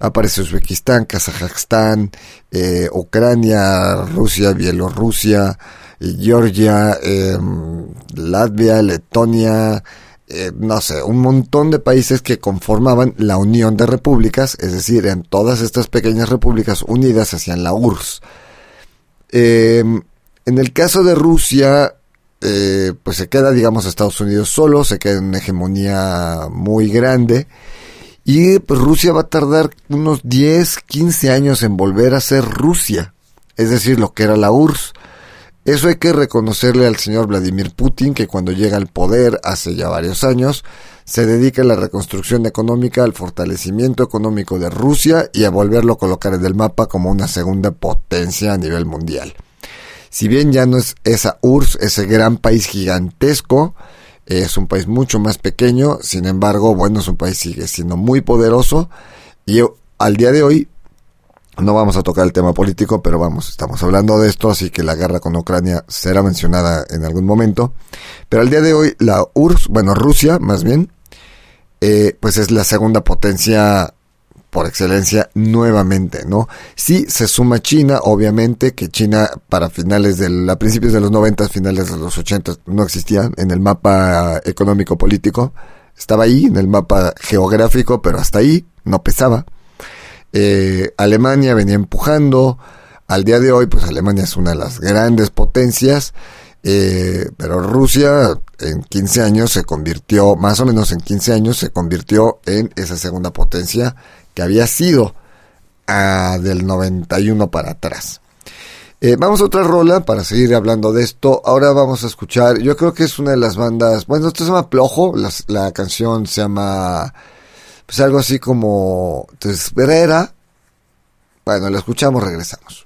aparece 0.00 0.42
Uzbekistán, 0.42 1.04
Kazajstán, 1.04 2.10
eh, 2.50 2.88
Ucrania, 2.92 3.96
Rusia, 4.06 4.52
Bielorrusia, 4.52 5.58
Georgia, 6.00 6.98
em, 7.02 7.86
Latvia, 8.14 8.82
Letonia, 8.82 9.82
eh, 10.28 10.52
no 10.56 10.80
sé, 10.80 11.02
un 11.02 11.18
montón 11.18 11.70
de 11.70 11.78
países 11.78 12.20
que 12.20 12.38
conformaban 12.38 13.14
la 13.16 13.36
Unión 13.36 13.76
de 13.76 13.86
Repúblicas, 13.86 14.56
es 14.60 14.72
decir, 14.72 15.06
en 15.06 15.22
todas 15.22 15.60
estas 15.60 15.86
pequeñas 15.86 16.28
repúblicas 16.28 16.82
unidas 16.82 17.32
hacían 17.32 17.62
la 17.62 17.72
URSS. 17.72 18.20
Em, 19.30 20.02
en 20.44 20.58
el 20.58 20.72
caso 20.72 21.02
de 21.04 21.14
Rusia, 21.14 21.94
eh, 22.40 22.92
pues 23.02 23.16
se 23.16 23.28
queda, 23.28 23.50
digamos, 23.50 23.86
Estados 23.86 24.20
Unidos 24.20 24.48
solo, 24.48 24.84
se 24.84 24.98
queda 24.98 25.18
en 25.18 25.24
una 25.24 25.38
hegemonía 25.38 26.48
muy 26.50 26.88
grande. 26.90 27.46
Y 28.28 28.58
pues 28.58 28.80
Rusia 28.80 29.12
va 29.12 29.20
a 29.20 29.28
tardar 29.28 29.70
unos 29.88 30.20
10, 30.24 30.78
15 30.84 31.30
años 31.30 31.62
en 31.62 31.76
volver 31.76 32.12
a 32.12 32.20
ser 32.20 32.44
Rusia, 32.44 33.14
es 33.56 33.70
decir, 33.70 34.00
lo 34.00 34.14
que 34.14 34.24
era 34.24 34.36
la 34.36 34.50
URSS. 34.50 34.94
Eso 35.64 35.86
hay 35.86 35.94
que 35.94 36.12
reconocerle 36.12 36.88
al 36.88 36.96
señor 36.96 37.28
Vladimir 37.28 37.70
Putin, 37.70 38.14
que 38.14 38.26
cuando 38.26 38.50
llega 38.50 38.78
al 38.78 38.88
poder 38.88 39.40
hace 39.44 39.76
ya 39.76 39.88
varios 39.88 40.24
años, 40.24 40.64
se 41.04 41.24
dedica 41.24 41.62
a 41.62 41.66
la 41.66 41.76
reconstrucción 41.76 42.46
económica, 42.46 43.04
al 43.04 43.12
fortalecimiento 43.12 44.02
económico 44.02 44.58
de 44.58 44.70
Rusia 44.70 45.30
y 45.32 45.44
a 45.44 45.50
volverlo 45.50 45.92
a 45.92 45.98
colocar 45.98 46.34
en 46.34 46.44
el 46.44 46.56
mapa 46.56 46.86
como 46.86 47.12
una 47.12 47.28
segunda 47.28 47.70
potencia 47.70 48.54
a 48.54 48.58
nivel 48.58 48.86
mundial. 48.86 49.34
Si 50.10 50.26
bien 50.26 50.50
ya 50.50 50.66
no 50.66 50.78
es 50.78 50.96
esa 51.04 51.38
URSS, 51.42 51.78
ese 51.80 52.06
gran 52.06 52.38
país 52.38 52.66
gigantesco, 52.66 53.76
es 54.26 54.56
un 54.56 54.66
país 54.66 54.86
mucho 54.86 55.18
más 55.20 55.38
pequeño, 55.38 55.98
sin 56.02 56.26
embargo, 56.26 56.74
bueno, 56.74 57.00
es 57.00 57.08
un 57.08 57.16
país 57.16 57.38
sigue 57.38 57.66
siendo 57.68 57.96
muy 57.96 58.20
poderoso 58.20 58.90
y 59.46 59.60
al 59.98 60.16
día 60.16 60.32
de 60.32 60.42
hoy 60.42 60.68
no 61.58 61.72
vamos 61.72 61.96
a 61.96 62.02
tocar 62.02 62.26
el 62.26 62.32
tema 62.32 62.52
político, 62.52 63.00
pero 63.00 63.18
vamos, 63.18 63.48
estamos 63.48 63.82
hablando 63.82 64.18
de 64.18 64.28
esto, 64.28 64.50
así 64.50 64.70
que 64.70 64.82
la 64.82 64.94
guerra 64.94 65.20
con 65.20 65.36
Ucrania 65.36 65.84
será 65.88 66.22
mencionada 66.22 66.84
en 66.90 67.04
algún 67.04 67.24
momento. 67.24 67.72
Pero 68.28 68.42
al 68.42 68.50
día 68.50 68.60
de 68.60 68.74
hoy, 68.74 68.94
la 68.98 69.24
URSS, 69.32 69.68
bueno, 69.68 69.94
Rusia 69.94 70.38
más 70.38 70.64
bien, 70.64 70.92
eh, 71.80 72.16
pues 72.20 72.36
es 72.36 72.50
la 72.50 72.64
segunda 72.64 73.02
potencia 73.02 73.94
por 74.56 74.66
excelencia 74.66 75.28
nuevamente, 75.34 76.24
¿no? 76.24 76.48
Sí 76.76 77.04
se 77.10 77.28
suma 77.28 77.60
China, 77.60 77.98
obviamente, 78.04 78.72
que 78.72 78.88
China 78.88 79.28
para 79.50 79.68
finales 79.68 80.16
del, 80.16 80.48
a 80.48 80.58
principios 80.58 80.94
de 80.94 81.00
los 81.00 81.10
90, 81.10 81.46
finales 81.50 81.92
de 81.92 81.98
los 81.98 82.16
80 82.16 82.54
no 82.64 82.82
existía 82.82 83.30
en 83.36 83.50
el 83.50 83.60
mapa 83.60 84.40
económico 84.46 84.96
político. 84.96 85.52
Estaba 85.94 86.24
ahí, 86.24 86.46
en 86.46 86.56
el 86.56 86.68
mapa 86.68 87.12
geográfico, 87.20 88.00
pero 88.00 88.16
hasta 88.16 88.38
ahí 88.38 88.64
no 88.84 89.02
pesaba. 89.02 89.44
Eh, 90.32 90.90
Alemania 90.96 91.52
venía 91.52 91.74
empujando. 91.74 92.56
Al 93.08 93.24
día 93.24 93.40
de 93.40 93.52
hoy, 93.52 93.66
pues 93.66 93.84
Alemania 93.84 94.24
es 94.24 94.38
una 94.38 94.52
de 94.52 94.56
las 94.56 94.80
grandes 94.80 95.28
potencias. 95.28 96.14
Eh, 96.62 97.28
pero 97.36 97.60
Rusia 97.60 98.40
en 98.60 98.82
15 98.84 99.20
años 99.20 99.52
se 99.52 99.64
convirtió, 99.64 100.34
más 100.34 100.60
o 100.60 100.64
menos 100.64 100.92
en 100.92 101.00
15 101.00 101.34
años, 101.34 101.58
se 101.58 101.68
convirtió 101.68 102.40
en 102.46 102.72
esa 102.74 102.96
segunda 102.96 103.34
potencia 103.34 103.94
que 104.36 104.42
había 104.42 104.66
sido 104.66 105.14
ah, 105.86 106.36
del 106.38 106.66
91 106.66 107.50
para 107.50 107.70
atrás. 107.70 108.20
Eh, 109.00 109.16
vamos 109.18 109.40
a 109.40 109.44
otra 109.44 109.62
rola 109.62 110.00
para 110.00 110.24
seguir 110.24 110.54
hablando 110.54 110.92
de 110.92 111.02
esto. 111.02 111.40
Ahora 111.42 111.72
vamos 111.72 112.04
a 112.04 112.06
escuchar, 112.06 112.58
yo 112.58 112.76
creo 112.76 112.92
que 112.92 113.04
es 113.04 113.18
una 113.18 113.30
de 113.30 113.38
las 113.38 113.56
bandas, 113.56 114.06
bueno, 114.06 114.28
esto 114.28 114.44
se 114.44 114.50
llama 114.50 114.68
Plojo, 114.68 115.14
la 115.46 115.72
canción 115.72 116.26
se 116.26 116.42
llama 116.42 117.14
pues 117.86 117.98
algo 118.00 118.18
así 118.18 118.38
como 118.38 119.26
Tesbrera. 119.38 120.34
Bueno, 121.46 121.70
lo 121.70 121.78
escuchamos, 121.78 122.22
regresamos. 122.22 122.85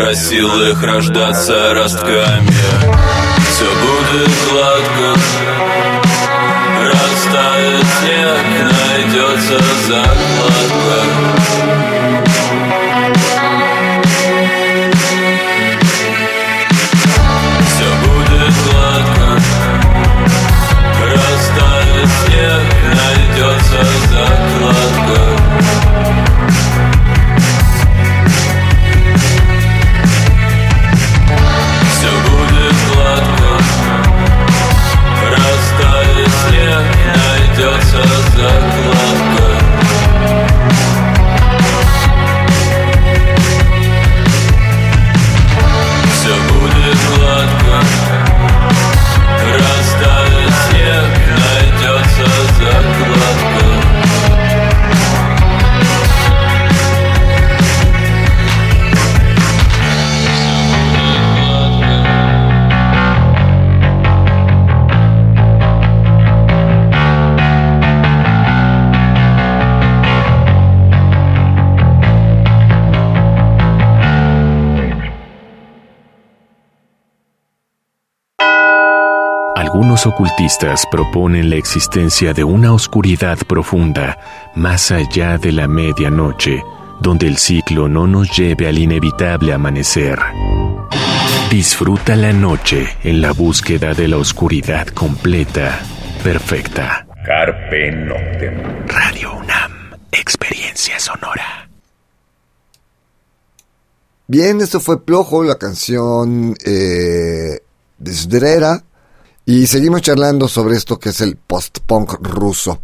Просил 0.00 0.48
их 0.62 0.82
рождаться 0.82 1.74
ростками. 1.74 2.48
Все 3.50 3.66
будет 3.66 4.30
гладко. 4.50 5.20
Растает 6.86 7.84
снег, 8.00 8.44
найдется 8.72 9.58
закладка 9.86 11.69
Algunos 80.00 80.18
ocultistas 80.18 80.86
proponen 80.90 81.50
la 81.50 81.56
existencia 81.56 82.32
de 82.32 82.42
una 82.42 82.72
oscuridad 82.72 83.36
profunda 83.46 84.18
más 84.54 84.90
allá 84.90 85.36
de 85.36 85.52
la 85.52 85.68
medianoche, 85.68 86.62
donde 87.00 87.26
el 87.26 87.36
ciclo 87.36 87.86
no 87.86 88.06
nos 88.06 88.34
lleve 88.34 88.66
al 88.66 88.78
inevitable 88.78 89.52
amanecer. 89.52 90.18
Disfruta 91.50 92.16
la 92.16 92.32
noche 92.32 92.96
en 93.04 93.20
la 93.20 93.32
búsqueda 93.32 93.92
de 93.92 94.08
la 94.08 94.16
oscuridad 94.16 94.86
completa, 94.86 95.82
perfecta. 96.24 97.06
Carpe 97.26 97.92
Noctem. 97.92 98.86
Radio 98.86 99.34
UNAM, 99.36 99.98
experiencia 100.12 100.98
sonora. 100.98 101.68
Bien, 104.26 104.62
esto 104.62 104.80
fue 104.80 105.04
Plojo, 105.04 105.44
la 105.44 105.56
canción 105.56 106.56
eh, 106.64 107.60
de 107.98 108.12
Sdrera. 108.14 108.82
Y 109.50 109.66
seguimos 109.66 110.02
charlando 110.02 110.46
sobre 110.46 110.76
esto 110.76 111.00
que 111.00 111.08
es 111.08 111.20
el 111.20 111.34
post-punk 111.34 112.18
ruso. 112.20 112.82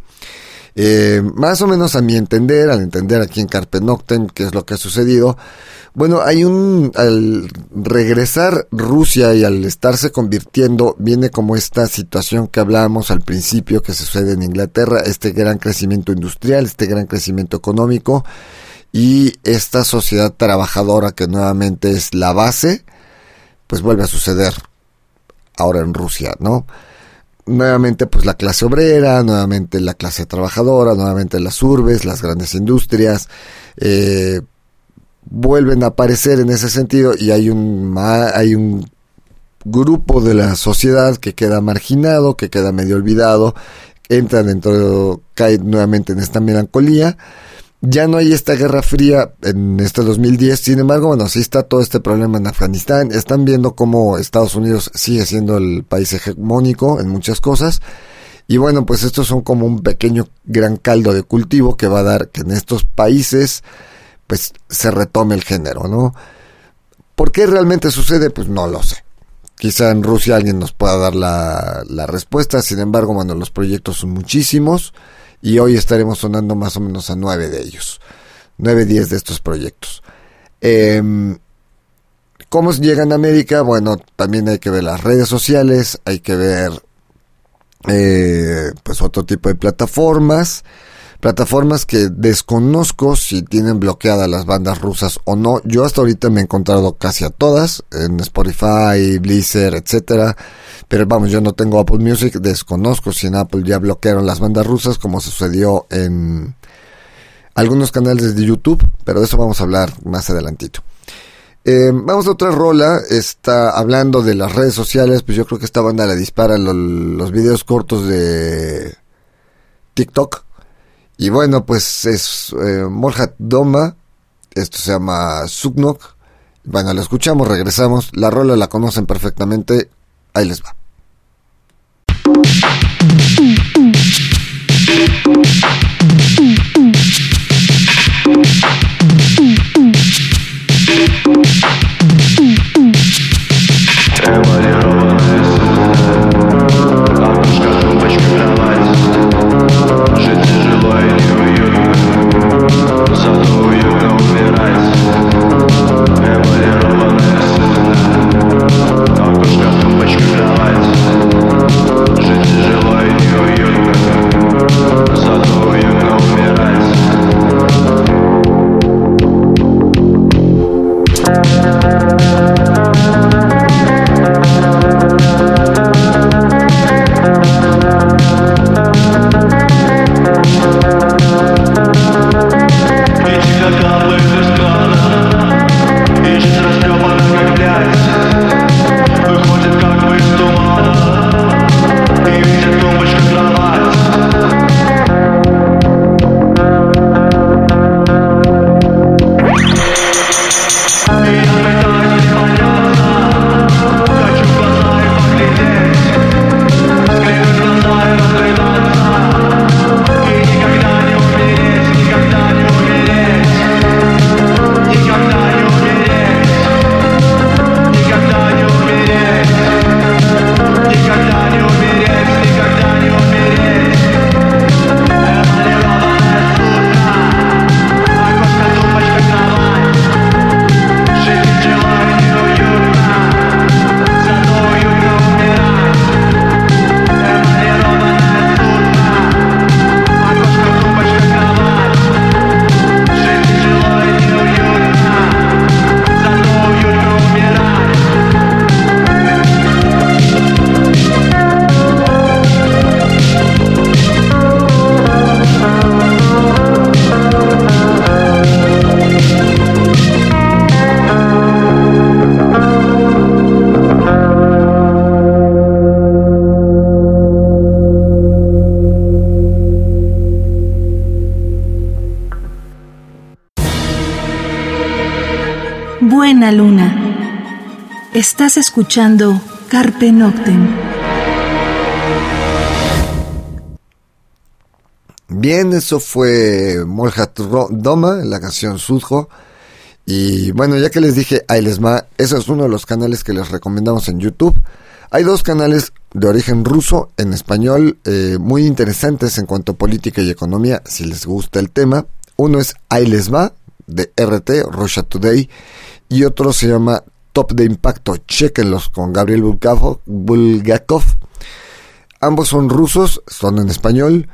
Eh, 0.75 1.23
más 1.23 1.63
o 1.63 1.69
menos 1.69 1.95
a 1.95 2.03
mi 2.03 2.17
entender, 2.17 2.71
al 2.71 2.81
entender 2.81 3.23
aquí 3.23 3.41
en 3.41 3.47
Carpe 3.47 3.81
Noctem, 3.81 4.27
qué 4.27 4.43
es 4.43 4.53
lo 4.53 4.67
que 4.67 4.75
ha 4.75 4.77
sucedido, 4.77 5.39
bueno, 5.95 6.23
hay 6.23 6.43
un, 6.43 6.91
al 6.97 7.49
regresar 7.71 8.67
Rusia 8.73 9.33
y 9.35 9.45
al 9.45 9.65
estarse 9.65 10.11
convirtiendo, 10.11 10.97
viene 10.99 11.31
como 11.31 11.55
esta 11.55 11.87
situación 11.87 12.49
que 12.49 12.59
hablábamos 12.59 13.13
al 13.13 13.21
principio 13.21 13.81
que 13.81 13.95
sucede 13.95 14.33
en 14.33 14.43
Inglaterra, 14.43 15.03
este 15.07 15.31
gran 15.31 15.59
crecimiento 15.59 16.11
industrial, 16.11 16.65
este 16.65 16.87
gran 16.87 17.07
crecimiento 17.07 17.57
económico 17.57 18.25
y 18.91 19.35
esta 19.45 19.85
sociedad 19.85 20.35
trabajadora 20.37 21.13
que 21.13 21.29
nuevamente 21.29 21.93
es 21.93 22.13
la 22.13 22.33
base, 22.33 22.85
pues 23.69 23.83
vuelve 23.83 24.03
a 24.03 24.09
suceder 24.09 24.53
ahora 25.57 25.81
en 25.81 25.95
Rusia, 25.95 26.35
¿no? 26.39 26.67
Nuevamente, 27.47 28.07
pues 28.07 28.25
la 28.27 28.35
clase 28.35 28.65
obrera, 28.65 29.23
nuevamente 29.23 29.81
la 29.81 29.95
clase 29.95 30.27
trabajadora, 30.27 30.95
nuevamente 30.95 31.39
las 31.39 31.63
urbes, 31.63 32.05
las 32.05 32.21
grandes 32.21 32.55
industrias, 32.55 33.29
eh, 33.77 34.41
vuelven 35.25 35.85
a 35.85 35.89
aparecer 35.89 36.41
en 36.41 36.51
ese 36.51 36.69
sentido 36.69 37.15
y 37.17 37.31
hay 37.31 37.51
un, 37.51 37.95
hay 37.97 38.55
un 38.57 38.91
grupo 39.65 40.21
de 40.21 40.35
la 40.35 40.57
sociedad 40.57 41.17
que 41.17 41.35
queda 41.35 41.61
marginado, 41.61 42.37
que 42.37 42.51
queda 42.51 42.73
medio 42.73 42.97
olvidado, 42.97 43.55
entra 44.09 44.43
dentro, 44.43 45.21
cae 45.35 45.59
nuevamente 45.59 46.13
en 46.13 46.21
esta 46.21 46.41
melancolía 46.41 47.17
ya 47.89 48.09
no 48.09 48.17
hay 48.17 48.33
esta 48.33 48.55
guerra 48.55 48.83
fría 48.83 49.33
en 49.43 49.79
este 49.81 50.03
2010, 50.03 50.59
sin 50.59 50.79
embargo, 50.81 51.09
bueno, 51.09 51.29
sí 51.29 51.41
está 51.41 51.63
todo 51.63 51.81
este 51.81 52.01
problema 52.01 52.39
en 52.39 52.47
Afganistán, 52.47 53.13
están 53.13 53.45
viendo 53.45 53.75
cómo 53.75 54.19
Estados 54.19 54.55
Unidos 54.55 54.91
sigue 54.95 55.25
siendo 55.25 55.57
el 55.57 55.85
país 55.85 56.13
hegemónico 56.13 57.01
en 57.01 57.09
muchas 57.09 57.41
cosas, 57.41 57.81
y 58.49 58.57
bueno, 58.57 58.87
pues 58.87 59.03
estos 59.03 59.27
son 59.27 59.43
como 59.43 59.67
un 59.67 59.83
pequeño 59.83 60.29
gran 60.45 60.77
caldo 60.77 61.13
de 61.13 61.23
cultivo 61.23 61.77
que 61.77 61.89
va 61.89 62.01
a 62.01 62.05
dar 62.05 62.29
que 62.29 62.43
en 62.43 62.51
estos 62.53 62.85
países 62.85 63.63
pues 64.27 64.53
se 64.69 64.91
retome 64.91 65.35
el 65.35 65.45
género, 65.45 65.89
¿no? 65.89 66.15
¿Por 67.15 67.33
qué 67.33 67.47
realmente 67.47 67.91
sucede? 67.91 68.31
Pues 68.31 68.49
no 68.49 68.67
lo 68.67 68.83
sé. 68.83 69.05
Quizá 69.57 69.91
en 69.91 70.03
Rusia 70.03 70.37
alguien 70.37 70.59
nos 70.59 70.73
pueda 70.73 70.97
dar 70.99 71.15
la, 71.15 71.83
la 71.89 72.07
respuesta, 72.07 72.61
sin 72.63 72.79
embargo, 72.79 73.15
bueno, 73.15 73.35
los 73.35 73.51
proyectos 73.51 73.99
son 73.99 74.11
muchísimos 74.11 74.93
y 75.43 75.59
hoy 75.59 75.77
estaremos 75.77 76.19
sonando 76.19 76.55
más 76.55 76.77
o 76.77 76.81
menos 76.81 77.11
a 77.11 77.17
nueve 77.17 77.49
de 77.49 77.63
ellos, 77.63 78.01
nueve, 78.59 78.85
diez 78.85 79.11
de 79.11 79.17
estos 79.17 79.41
proyectos. 79.41 80.03
Eh, 80.61 81.03
¿Cómo 82.49 82.73
llegan 82.73 83.13
a 83.13 83.17
América? 83.17 83.63
Bueno, 83.63 83.99
también 84.15 84.49
hay 84.49 84.59
que 84.59 84.71
ver 84.71 84.85
las 84.85 85.03
redes 85.03 85.29
sociales, 85.29 86.01
hay 86.05 86.21
que 86.21 86.37
ver 86.37 86.71
eh, 87.89 88.73
pues 88.83 89.03
otro 89.03 89.25
tipo 89.25 89.49
de 89.49 89.57
plataformas, 89.57 90.65
plataformas 91.21 91.87
que 91.87 92.09
desconozco 92.09 93.17
si 93.17 93.43
tienen 93.43 93.81
bloqueadas 93.81 94.29
las 94.29 94.47
bandas 94.47 94.81
rusas 94.81 95.19
o 95.25 95.35
no. 95.35 95.61
Yo 95.65 95.85
hasta 95.85 96.01
ahorita 96.01 96.31
me 96.31 96.41
he 96.41 96.45
encontrado 96.45 96.97
casi 96.97 97.25
a 97.25 97.31
todas 97.31 97.83
en 97.91 98.21
Spotify, 98.21 99.19
Blizzard, 99.19 99.75
etcétera. 99.75 100.37
Pero 100.89 101.07
vamos, 101.07 101.31
yo 101.31 101.41
no 101.41 101.53
tengo 101.53 101.79
Apple 101.79 101.99
Music, 101.99 102.35
desconozco 102.35 103.13
si 103.13 103.27
en 103.27 103.37
Apple 103.37 103.63
ya 103.65 103.79
bloquearon 103.79 104.27
las 104.27 104.41
bandas 104.41 104.67
rusas 104.67 104.99
como 104.99 105.21
sucedió 105.21 105.87
en 105.91 106.55
algunos 107.55 107.91
canales 107.91 108.37
de 108.37 108.45
YouTube, 108.45 108.87
pero 109.05 109.21
de 109.21 109.27
eso 109.27 109.37
vamos 109.37 109.61
a 109.61 109.65
hablar 109.65 109.93
más 110.05 110.29
adelantito. 110.31 110.81
Eh, 111.65 111.91
vamos 111.93 112.29
a 112.29 112.33
otra 112.33 112.53
rola, 112.53 113.01
está 113.11 113.71
hablando 113.71 114.23
de 114.23 114.37
las 114.37 114.55
redes 114.55 114.75
sociales, 114.75 115.23
pues 115.23 115.37
yo 115.37 115.47
creo 115.47 115.59
que 115.59 115.65
esta 115.65 115.81
banda 115.81 116.07
le 116.07 116.15
dispara 116.15 116.59
los 116.59 117.33
videos 117.33 117.65
cortos 117.65 118.07
de 118.07 118.95
TikTok. 119.95 120.45
Y 121.17 121.31
bueno, 121.31 121.65
pues 121.65 122.05
es 122.05 122.55
eh, 122.63 122.85
Morhat 122.89 123.35
Doma, 123.39 123.97
esto 124.55 124.79
se 124.79 124.93
llama 124.93 125.49
Suknok. 125.49 126.17
Bueno, 126.65 126.93
la 126.93 127.01
escuchamos, 127.01 127.47
regresamos. 127.47 128.11
La 128.15 128.31
rola 128.31 128.57
la 128.57 128.69
conocen 128.69 129.07
perfectamente. 129.07 129.91
Ahí 130.37 130.45
les 130.45 130.61
va. 130.63 130.77
Estás 278.37 278.59
escuchando 278.59 279.41
Carpe 279.71 280.13
Noctem. 280.13 280.77
Bien, 285.29 285.73
eso 285.73 286.01
fue 286.01 286.85
Molhat 286.85 287.41
Doma, 287.71 288.17
la 288.17 288.39
canción 288.39 288.79
Sudjo. 288.79 289.31
Y 290.05 290.51
bueno, 290.51 290.77
ya 290.77 290.91
que 290.91 291.01
les 291.01 291.15
dije 291.15 291.47
Ailesma, 291.49 292.05
ese 292.19 292.37
es 292.37 292.47
uno 292.49 292.65
de 292.65 292.69
los 292.69 292.85
canales 292.85 293.25
que 293.25 293.33
les 293.33 293.49
recomendamos 293.49 294.07
en 294.11 294.21
YouTube. 294.21 294.61
Hay 295.11 295.25
dos 295.25 295.43
canales 295.43 295.95
de 296.13 296.29
origen 296.29 296.63
ruso 296.63 297.13
en 297.17 297.33
español 297.33 297.97
eh, 298.05 298.37
muy 298.39 298.67
interesantes 298.67 299.39
en 299.39 299.47
cuanto 299.47 299.73
a 299.73 299.77
política 299.77 300.21
y 300.21 300.29
economía, 300.29 300.83
si 300.85 301.07
les 301.07 301.25
gusta 301.25 301.59
el 301.59 301.71
tema. 301.71 302.05
Uno 302.37 302.61
es 302.61 302.75
Ailesma, 302.91 303.55
de 303.87 304.13
RT, 304.15 304.71
Russia 304.71 305.05
Today, 305.05 305.49
y 306.11 306.25
otro 306.25 306.53
se 306.53 306.69
llama 306.69 307.03
Top 307.37 307.53
de 307.53 307.65
Impacto. 307.65 308.17
Chequenlos 308.17 308.89
con 308.89 309.13
Gabriel 309.13 309.43
Bulgakov. 309.43 311.03
Ambos 312.19 312.49
son 312.49 312.71
rusos, 312.71 313.23
son 313.27 313.59
en 313.59 313.69
español 313.69 314.27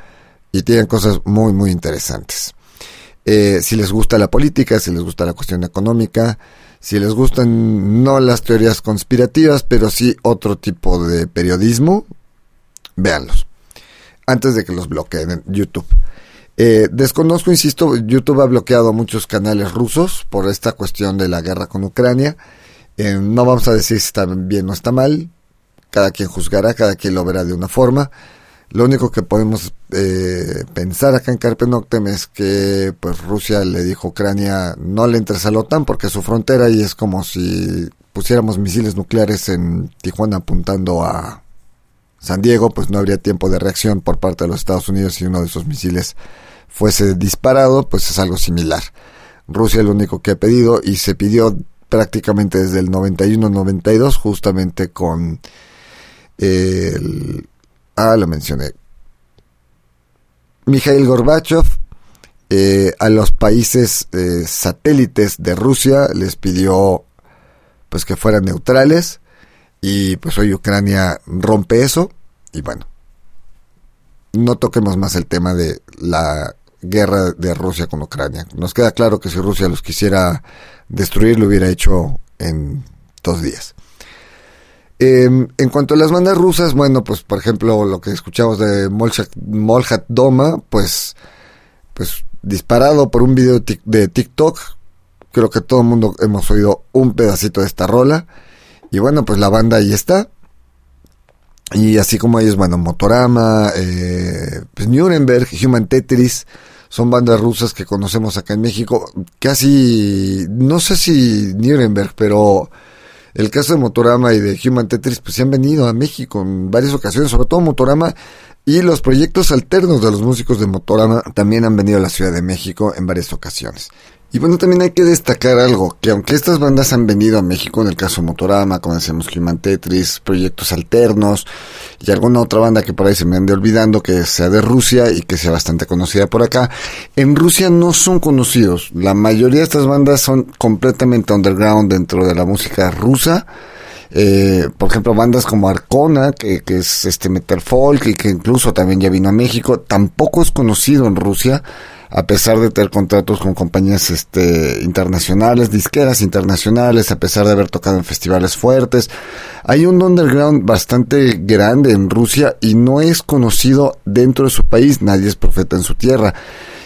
y 0.52 0.62
tienen 0.62 0.86
cosas 0.86 1.18
muy, 1.24 1.52
muy 1.52 1.72
interesantes. 1.72 2.54
Eh, 3.24 3.58
si 3.60 3.74
les 3.74 3.90
gusta 3.90 4.18
la 4.18 4.30
política, 4.30 4.78
si 4.78 4.92
les 4.92 5.02
gusta 5.02 5.26
la 5.26 5.32
cuestión 5.32 5.64
económica, 5.64 6.38
si 6.78 7.00
les 7.00 7.12
gustan 7.12 8.04
no 8.04 8.20
las 8.20 8.42
teorías 8.42 8.80
conspirativas, 8.80 9.64
pero 9.64 9.90
sí 9.90 10.14
otro 10.22 10.56
tipo 10.56 11.04
de 11.04 11.26
periodismo, 11.26 12.06
véanlos. 12.94 13.48
Antes 14.28 14.54
de 14.54 14.64
que 14.64 14.72
los 14.72 14.88
bloqueen 14.88 15.28
en 15.32 15.42
YouTube. 15.48 15.86
Eh, 16.56 16.86
desconozco, 16.92 17.50
insisto, 17.50 17.96
YouTube 17.96 18.42
ha 18.42 18.46
bloqueado 18.46 18.92
muchos 18.92 19.26
canales 19.26 19.72
rusos 19.72 20.24
por 20.30 20.48
esta 20.48 20.70
cuestión 20.70 21.18
de 21.18 21.26
la 21.26 21.40
guerra 21.40 21.66
con 21.66 21.82
Ucrania. 21.82 22.36
Eh, 22.96 23.18
no 23.20 23.44
vamos 23.44 23.66
a 23.68 23.72
decir 23.72 24.00
si 24.00 24.06
está 24.06 24.26
bien 24.26 24.68
o 24.68 24.72
está 24.72 24.92
mal. 24.92 25.30
Cada 25.90 26.10
quien 26.10 26.28
juzgará, 26.28 26.74
cada 26.74 26.94
quien 26.94 27.14
lo 27.14 27.24
verá 27.24 27.44
de 27.44 27.52
una 27.52 27.68
forma. 27.68 28.10
Lo 28.70 28.84
único 28.84 29.10
que 29.10 29.22
podemos 29.22 29.74
eh, 29.90 30.64
pensar 30.72 31.14
acá 31.14 31.30
en 31.30 31.36
Carpe 31.36 31.66
Noctem 31.66 32.06
es 32.06 32.26
que 32.26 32.94
pues 32.98 33.18
Rusia 33.18 33.64
le 33.66 33.84
dijo 33.84 34.08
a 34.08 34.10
Ucrania 34.10 34.74
no 34.78 35.06
le 35.06 35.18
entres 35.18 35.44
a 35.44 35.50
la 35.50 35.58
OTAN 35.58 35.84
porque 35.84 36.06
es 36.06 36.12
su 36.14 36.22
frontera 36.22 36.70
y 36.70 36.80
es 36.80 36.94
como 36.94 37.22
si 37.22 37.90
pusiéramos 38.14 38.58
misiles 38.58 38.96
nucleares 38.96 39.50
en 39.50 39.90
Tijuana 40.00 40.38
apuntando 40.38 41.04
a 41.04 41.42
San 42.18 42.40
Diego, 42.40 42.70
pues 42.70 42.88
no 42.88 42.98
habría 42.98 43.18
tiempo 43.18 43.50
de 43.50 43.58
reacción 43.58 44.00
por 44.00 44.18
parte 44.18 44.44
de 44.44 44.48
los 44.48 44.60
Estados 44.60 44.88
Unidos 44.88 45.14
si 45.14 45.26
uno 45.26 45.40
de 45.40 45.46
esos 45.46 45.66
misiles 45.66 46.16
fuese 46.68 47.14
disparado, 47.14 47.88
pues 47.88 48.08
es 48.10 48.18
algo 48.18 48.38
similar. 48.38 48.82
Rusia 49.48 49.82
lo 49.82 49.90
único 49.90 50.22
que 50.22 50.30
ha 50.30 50.36
pedido 50.36 50.80
y 50.82 50.96
se 50.96 51.14
pidió 51.14 51.58
prácticamente 51.92 52.58
desde 52.58 52.78
el 52.78 52.90
91-92 52.90 54.16
justamente 54.16 54.88
con 54.88 55.38
el 56.38 57.46
Ah, 57.96 58.16
lo 58.16 58.26
mencioné. 58.26 58.72
Mikhail 60.64 61.06
Gorbachev 61.06 61.66
eh, 62.48 62.94
a 62.98 63.08
los 63.10 63.32
países 63.32 64.08
eh, 64.12 64.44
satélites 64.46 65.36
de 65.38 65.54
Rusia 65.54 66.08
les 66.14 66.36
pidió 66.36 67.04
pues 67.88 68.06
que 68.06 68.16
fueran 68.16 68.44
neutrales 68.44 69.20
y 69.82 70.16
pues 70.16 70.38
hoy 70.38 70.54
Ucrania 70.54 71.20
rompe 71.26 71.82
eso 71.82 72.10
y 72.52 72.62
bueno 72.62 72.86
no 74.32 74.56
toquemos 74.56 74.96
más 74.96 75.14
el 75.16 75.26
tema 75.26 75.52
de 75.54 75.82
la 75.98 76.54
guerra 76.80 77.32
de 77.32 77.54
Rusia 77.54 77.86
con 77.86 78.02
Ucrania 78.02 78.46
nos 78.54 78.72
queda 78.72 78.92
claro 78.92 79.18
que 79.18 79.30
si 79.30 79.38
Rusia 79.38 79.68
los 79.68 79.82
quisiera 79.82 80.42
destruir 80.88 81.38
lo 81.38 81.46
hubiera 81.46 81.68
hecho 81.68 82.18
en 82.38 82.84
dos 83.22 83.42
días 83.42 83.74
Em, 85.04 85.48
en 85.58 85.68
cuanto 85.68 85.94
a 85.94 85.96
las 85.96 86.12
bandas 86.12 86.38
rusas, 86.38 86.74
bueno, 86.74 87.02
pues 87.02 87.22
por 87.22 87.40
ejemplo 87.40 87.84
lo 87.84 88.00
que 88.00 88.12
escuchamos 88.12 88.60
de 88.60 88.88
Molhat 88.88 90.04
Doma, 90.06 90.58
pues, 90.70 91.16
pues 91.92 92.24
disparado 92.40 93.10
por 93.10 93.22
un 93.22 93.34
video 93.34 93.60
de 93.84 94.06
TikTok, 94.06 94.60
creo 95.32 95.50
que 95.50 95.60
todo 95.60 95.80
el 95.80 95.88
mundo 95.88 96.14
hemos 96.20 96.48
oído 96.52 96.84
un 96.92 97.14
pedacito 97.14 97.62
de 97.62 97.66
esta 97.66 97.88
rola. 97.88 98.28
Y 98.92 99.00
bueno, 99.00 99.24
pues 99.24 99.40
la 99.40 99.48
banda 99.48 99.78
ahí 99.78 99.92
está. 99.92 100.28
Y 101.72 101.98
así 101.98 102.16
como 102.16 102.38
ellos, 102.38 102.54
bueno, 102.54 102.78
Motorama, 102.78 103.72
eh, 103.74 104.62
pues 104.72 104.88
Nuremberg, 104.88 105.48
Human 105.64 105.88
Tetris, 105.88 106.46
son 106.92 107.08
bandas 107.08 107.40
rusas 107.40 107.72
que 107.72 107.86
conocemos 107.86 108.36
acá 108.36 108.52
en 108.52 108.60
México. 108.60 109.10
Casi, 109.38 110.44
no 110.50 110.78
sé 110.78 110.94
si 110.94 111.54
Nuremberg, 111.54 112.12
pero 112.14 112.68
el 113.32 113.48
caso 113.48 113.72
de 113.72 113.78
Motorama 113.78 114.34
y 114.34 114.40
de 114.40 114.60
Human 114.62 114.88
Tetris, 114.88 115.20
pues 115.20 115.36
se 115.36 115.40
han 115.40 115.50
venido 115.50 115.88
a 115.88 115.94
México 115.94 116.42
en 116.42 116.70
varias 116.70 116.92
ocasiones, 116.92 117.30
sobre 117.30 117.48
todo 117.48 117.62
Motorama 117.62 118.14
y 118.66 118.82
los 118.82 119.00
proyectos 119.00 119.52
alternos 119.52 120.02
de 120.02 120.10
los 120.10 120.20
músicos 120.20 120.60
de 120.60 120.66
Motorama 120.66 121.22
también 121.32 121.64
han 121.64 121.76
venido 121.76 121.96
a 121.96 122.02
la 122.02 122.10
Ciudad 122.10 122.30
de 122.30 122.42
México 122.42 122.92
en 122.94 123.06
varias 123.06 123.32
ocasiones. 123.32 123.88
Y 124.34 124.38
bueno, 124.38 124.56
también 124.56 124.80
hay 124.80 124.92
que 124.92 125.04
destacar 125.04 125.58
algo, 125.58 125.98
que 126.00 126.08
aunque 126.08 126.34
estas 126.34 126.58
bandas 126.58 126.94
han 126.94 127.06
venido 127.06 127.38
a 127.38 127.42
México, 127.42 127.82
en 127.82 127.88
el 127.88 127.96
caso 127.96 128.22
Motorama, 128.22 128.78
como 128.78 128.94
decíamos 128.94 129.28
Human 129.36 129.58
Tetris, 129.58 130.20
proyectos 130.20 130.72
alternos 130.72 131.46
y 132.00 132.10
alguna 132.12 132.40
otra 132.40 132.58
banda 132.58 132.82
que 132.82 132.94
por 132.94 133.06
ahí 133.06 133.14
se 133.14 133.26
me 133.26 133.36
ande 133.36 133.52
olvidando 133.52 134.02
que 134.02 134.24
sea 134.24 134.48
de 134.48 134.62
Rusia 134.62 135.10
y 135.10 135.20
que 135.20 135.36
sea 135.36 135.50
bastante 135.50 135.84
conocida 135.84 136.28
por 136.28 136.42
acá, 136.42 136.70
en 137.14 137.36
Rusia 137.36 137.68
no 137.68 137.92
son 137.92 138.20
conocidos. 138.20 138.90
La 138.94 139.12
mayoría 139.12 139.58
de 139.58 139.64
estas 139.64 139.86
bandas 139.86 140.22
son 140.22 140.44
completamente 140.56 141.34
underground 141.34 141.92
dentro 141.92 142.26
de 142.26 142.34
la 142.34 142.46
música 142.46 142.90
rusa. 142.90 143.44
Eh, 144.12 144.66
por 144.78 144.88
ejemplo, 144.90 145.12
bandas 145.12 145.44
como 145.44 145.68
Arcona, 145.68 146.32
que, 146.32 146.62
que, 146.62 146.78
es 146.78 147.04
este 147.04 147.28
metal 147.28 147.60
folk 147.60 148.06
y 148.06 148.14
que 148.14 148.30
incluso 148.30 148.72
también 148.72 148.98
ya 148.98 149.10
vino 149.10 149.28
a 149.28 149.32
México, 149.32 149.80
tampoco 149.80 150.40
es 150.40 150.50
conocido 150.50 151.06
en 151.06 151.16
Rusia 151.16 151.62
a 152.14 152.26
pesar 152.26 152.58
de 152.60 152.70
tener 152.70 152.90
contratos 152.90 153.40
con 153.40 153.54
compañías 153.54 154.10
este, 154.10 154.80
internacionales, 154.82 155.70
disqueras 155.70 156.20
internacionales, 156.20 157.10
a 157.10 157.18
pesar 157.18 157.46
de 157.46 157.52
haber 157.52 157.70
tocado 157.70 157.96
en 157.96 158.04
festivales 158.04 158.54
fuertes. 158.54 159.08
Hay 159.64 159.86
un 159.86 160.02
underground 160.02 160.66
bastante 160.66 161.40
grande 161.40 161.92
en 161.92 162.10
Rusia 162.10 162.56
y 162.60 162.74
no 162.74 163.00
es 163.00 163.22
conocido 163.22 163.98
dentro 164.04 164.44
de 164.44 164.50
su 164.50 164.64
país, 164.64 165.00
nadie 165.00 165.28
es 165.28 165.36
profeta 165.36 165.76
en 165.76 165.82
su 165.82 165.94
tierra. 165.94 166.34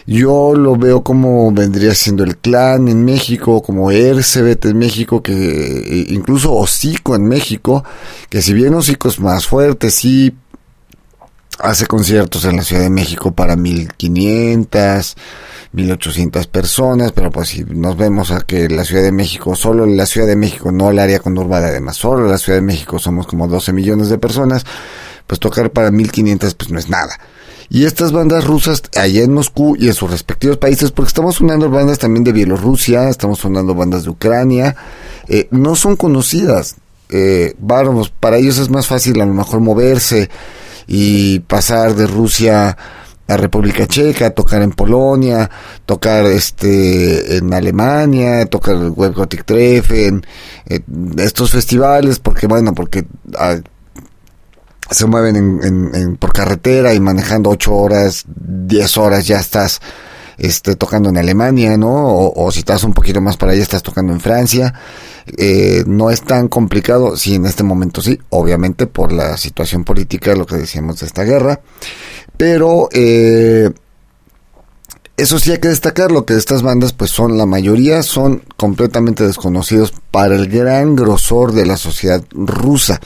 Yo 0.07 0.55
lo 0.55 0.77
veo 0.77 1.03
como 1.03 1.51
vendría 1.51 1.93
siendo 1.97 2.23
el 2.23 2.37
clan 2.37 2.87
en 2.87 3.05
México, 3.05 3.61
como 3.61 3.91
Ercebet 3.91 4.65
en 4.67 4.79
México, 4.79 5.21
que 5.21 5.33
e 5.33 6.15
incluso 6.15 6.55
Hocico 6.55 7.17
en 7.17 7.27
México, 7.27 7.83
que 8.31 8.41
si 8.41 8.55
bien 8.55 8.75
Hocico 8.75 9.09
es 9.09 9.19
más 9.19 9.49
fuerte, 9.49 9.91
sí 9.91 10.33
hace 11.59 11.87
conciertos 11.87 12.45
en 12.45 12.57
la 12.57 12.62
Ciudad 12.62 12.83
de 12.83 12.90
México 12.90 13.33
para 13.33 13.57
1500, 13.57 15.16
1800 15.73 16.47
personas, 16.47 17.12
pero 17.12 17.31
pues 17.31 17.49
si 17.49 17.64
nos 17.64 17.97
vemos 17.97 18.31
a 18.31 18.40
que 18.40 18.69
la 18.69 18.85
Ciudad 18.85 19.03
de 19.03 19.12
México, 19.12 19.55
solo 19.55 19.87
la 19.87 20.07
Ciudad 20.07 20.27
de 20.27 20.37
México, 20.37 20.73
no 20.73 20.90
el 20.90 20.99
área 20.99 21.19
conurbada, 21.19 21.69
además, 21.69 21.97
solo 21.97 22.29
la 22.29 22.38
Ciudad 22.38 22.59
de 22.59 22.64
México 22.64 22.99
somos 22.99 23.27
como 23.27 23.49
12 23.49 23.73
millones 23.73 24.09
de 24.09 24.19
personas, 24.19 24.64
pues 25.27 25.40
tocar 25.40 25.71
para 25.71 25.90
1500 25.90 26.55
pues 26.55 26.71
no 26.71 26.79
es 26.79 26.88
nada. 26.88 27.19
Y 27.69 27.85
estas 27.85 28.12
bandas 28.12 28.45
rusas 28.45 28.83
allá 28.97 29.25
en 29.25 29.35
Moscú 29.35 29.77
y 29.77 29.88
en 29.88 29.95
sus 29.95 30.11
respectivos 30.11 30.57
países, 30.57 30.92
porque 30.92 31.09
estamos 31.09 31.37
sonando 31.37 31.69
bandas 31.69 31.99
también 31.99 32.23
de 32.23 32.33
Bielorrusia, 32.33 33.09
estamos 33.09 33.40
sonando 33.40 33.75
bandas 33.75 34.05
de 34.05 34.11
Ucrania, 34.11 34.77
eh, 35.27 35.49
no 35.51 35.75
son 35.75 35.97
conocidas. 35.97 36.77
Eh, 37.09 37.55
vamos, 37.59 38.11
para 38.11 38.37
ellos 38.37 38.59
es 38.59 38.69
más 38.69 38.87
fácil 38.87 39.21
a 39.21 39.27
lo 39.27 39.35
mejor 39.35 39.61
moverse, 39.61 40.31
y 40.87 41.40
pasar 41.40 41.94
de 41.94 42.07
Rusia 42.07 42.77
a 43.29 43.37
República 43.37 43.87
Checa, 43.87 44.31
tocar 44.31 44.62
en 44.62 44.70
Polonia, 44.70 45.51
tocar 45.85 46.27
este 46.27 47.38
en 47.38 47.53
Alemania, 47.53 48.46
tocar 48.46 48.77
el 48.77 48.90
Web 48.90 49.14
Gothic 49.14 49.44
Treffen, 49.44 50.25
estos 51.16 51.51
festivales, 51.51 52.20
porque 52.20 52.46
bueno, 52.46 52.72
porque 52.72 53.05
ah, 53.37 53.57
se 54.90 55.07
mueven 55.07 55.37
en, 55.37 55.90
en, 55.94 56.16
por 56.16 56.33
carretera 56.33 56.94
y 56.94 57.01
manejando 57.01 57.51
ocho 57.51 57.75
horas, 57.75 58.25
diez 58.27 58.96
horas 58.96 59.27
ya 59.27 59.40
estás 59.40 59.81
este, 60.38 60.76
tocando 60.76 61.09
en 61.09 61.18
Alemania, 61.18 61.76
¿no? 61.76 62.30
O, 62.34 62.51
si 62.53 62.61
estás 62.61 62.84
un 62.84 62.93
poquito 62.93 63.20
más 63.20 63.37
para 63.37 63.53
allá, 63.53 63.62
estás 63.62 63.82
tocando 63.82 64.12
en 64.12 64.20
Francia. 64.20 64.74
Eh, 65.37 65.82
no 65.87 66.11
es 66.11 66.22
tan 66.22 66.49
complicado, 66.49 67.16
sí, 67.16 67.34
en 67.34 67.47
este 67.47 67.62
momento 67.62 68.01
sí, 68.01 68.18
obviamente 68.30 68.87
por 68.87 69.12
la 69.12 69.37
situación 69.37 69.84
política, 69.84 70.34
lo 70.34 70.47
que 70.47 70.57
decíamos 70.57 71.01
de 71.01 71.07
esta 71.07 71.24
guerra, 71.24 71.61
pero 72.37 72.89
eh, 72.93 73.70
eso 75.16 75.39
sí 75.39 75.51
hay 75.51 75.59
que 75.59 75.68
destacar, 75.68 76.12
lo 76.12 76.26
que 76.26 76.34
estas 76.34 76.62
bandas 76.62 76.93
pues 76.93 77.11
son, 77.11 77.39
la 77.39 77.47
mayoría 77.47 78.03
son 78.03 78.43
completamente 78.57 79.26
desconocidos 79.26 79.95
para 80.11 80.37
el 80.37 80.49
gran 80.49 80.95
grosor 80.95 81.53
de 81.53 81.66
la 81.66 81.76
sociedad 81.76 82.22
rusa. 82.30 83.01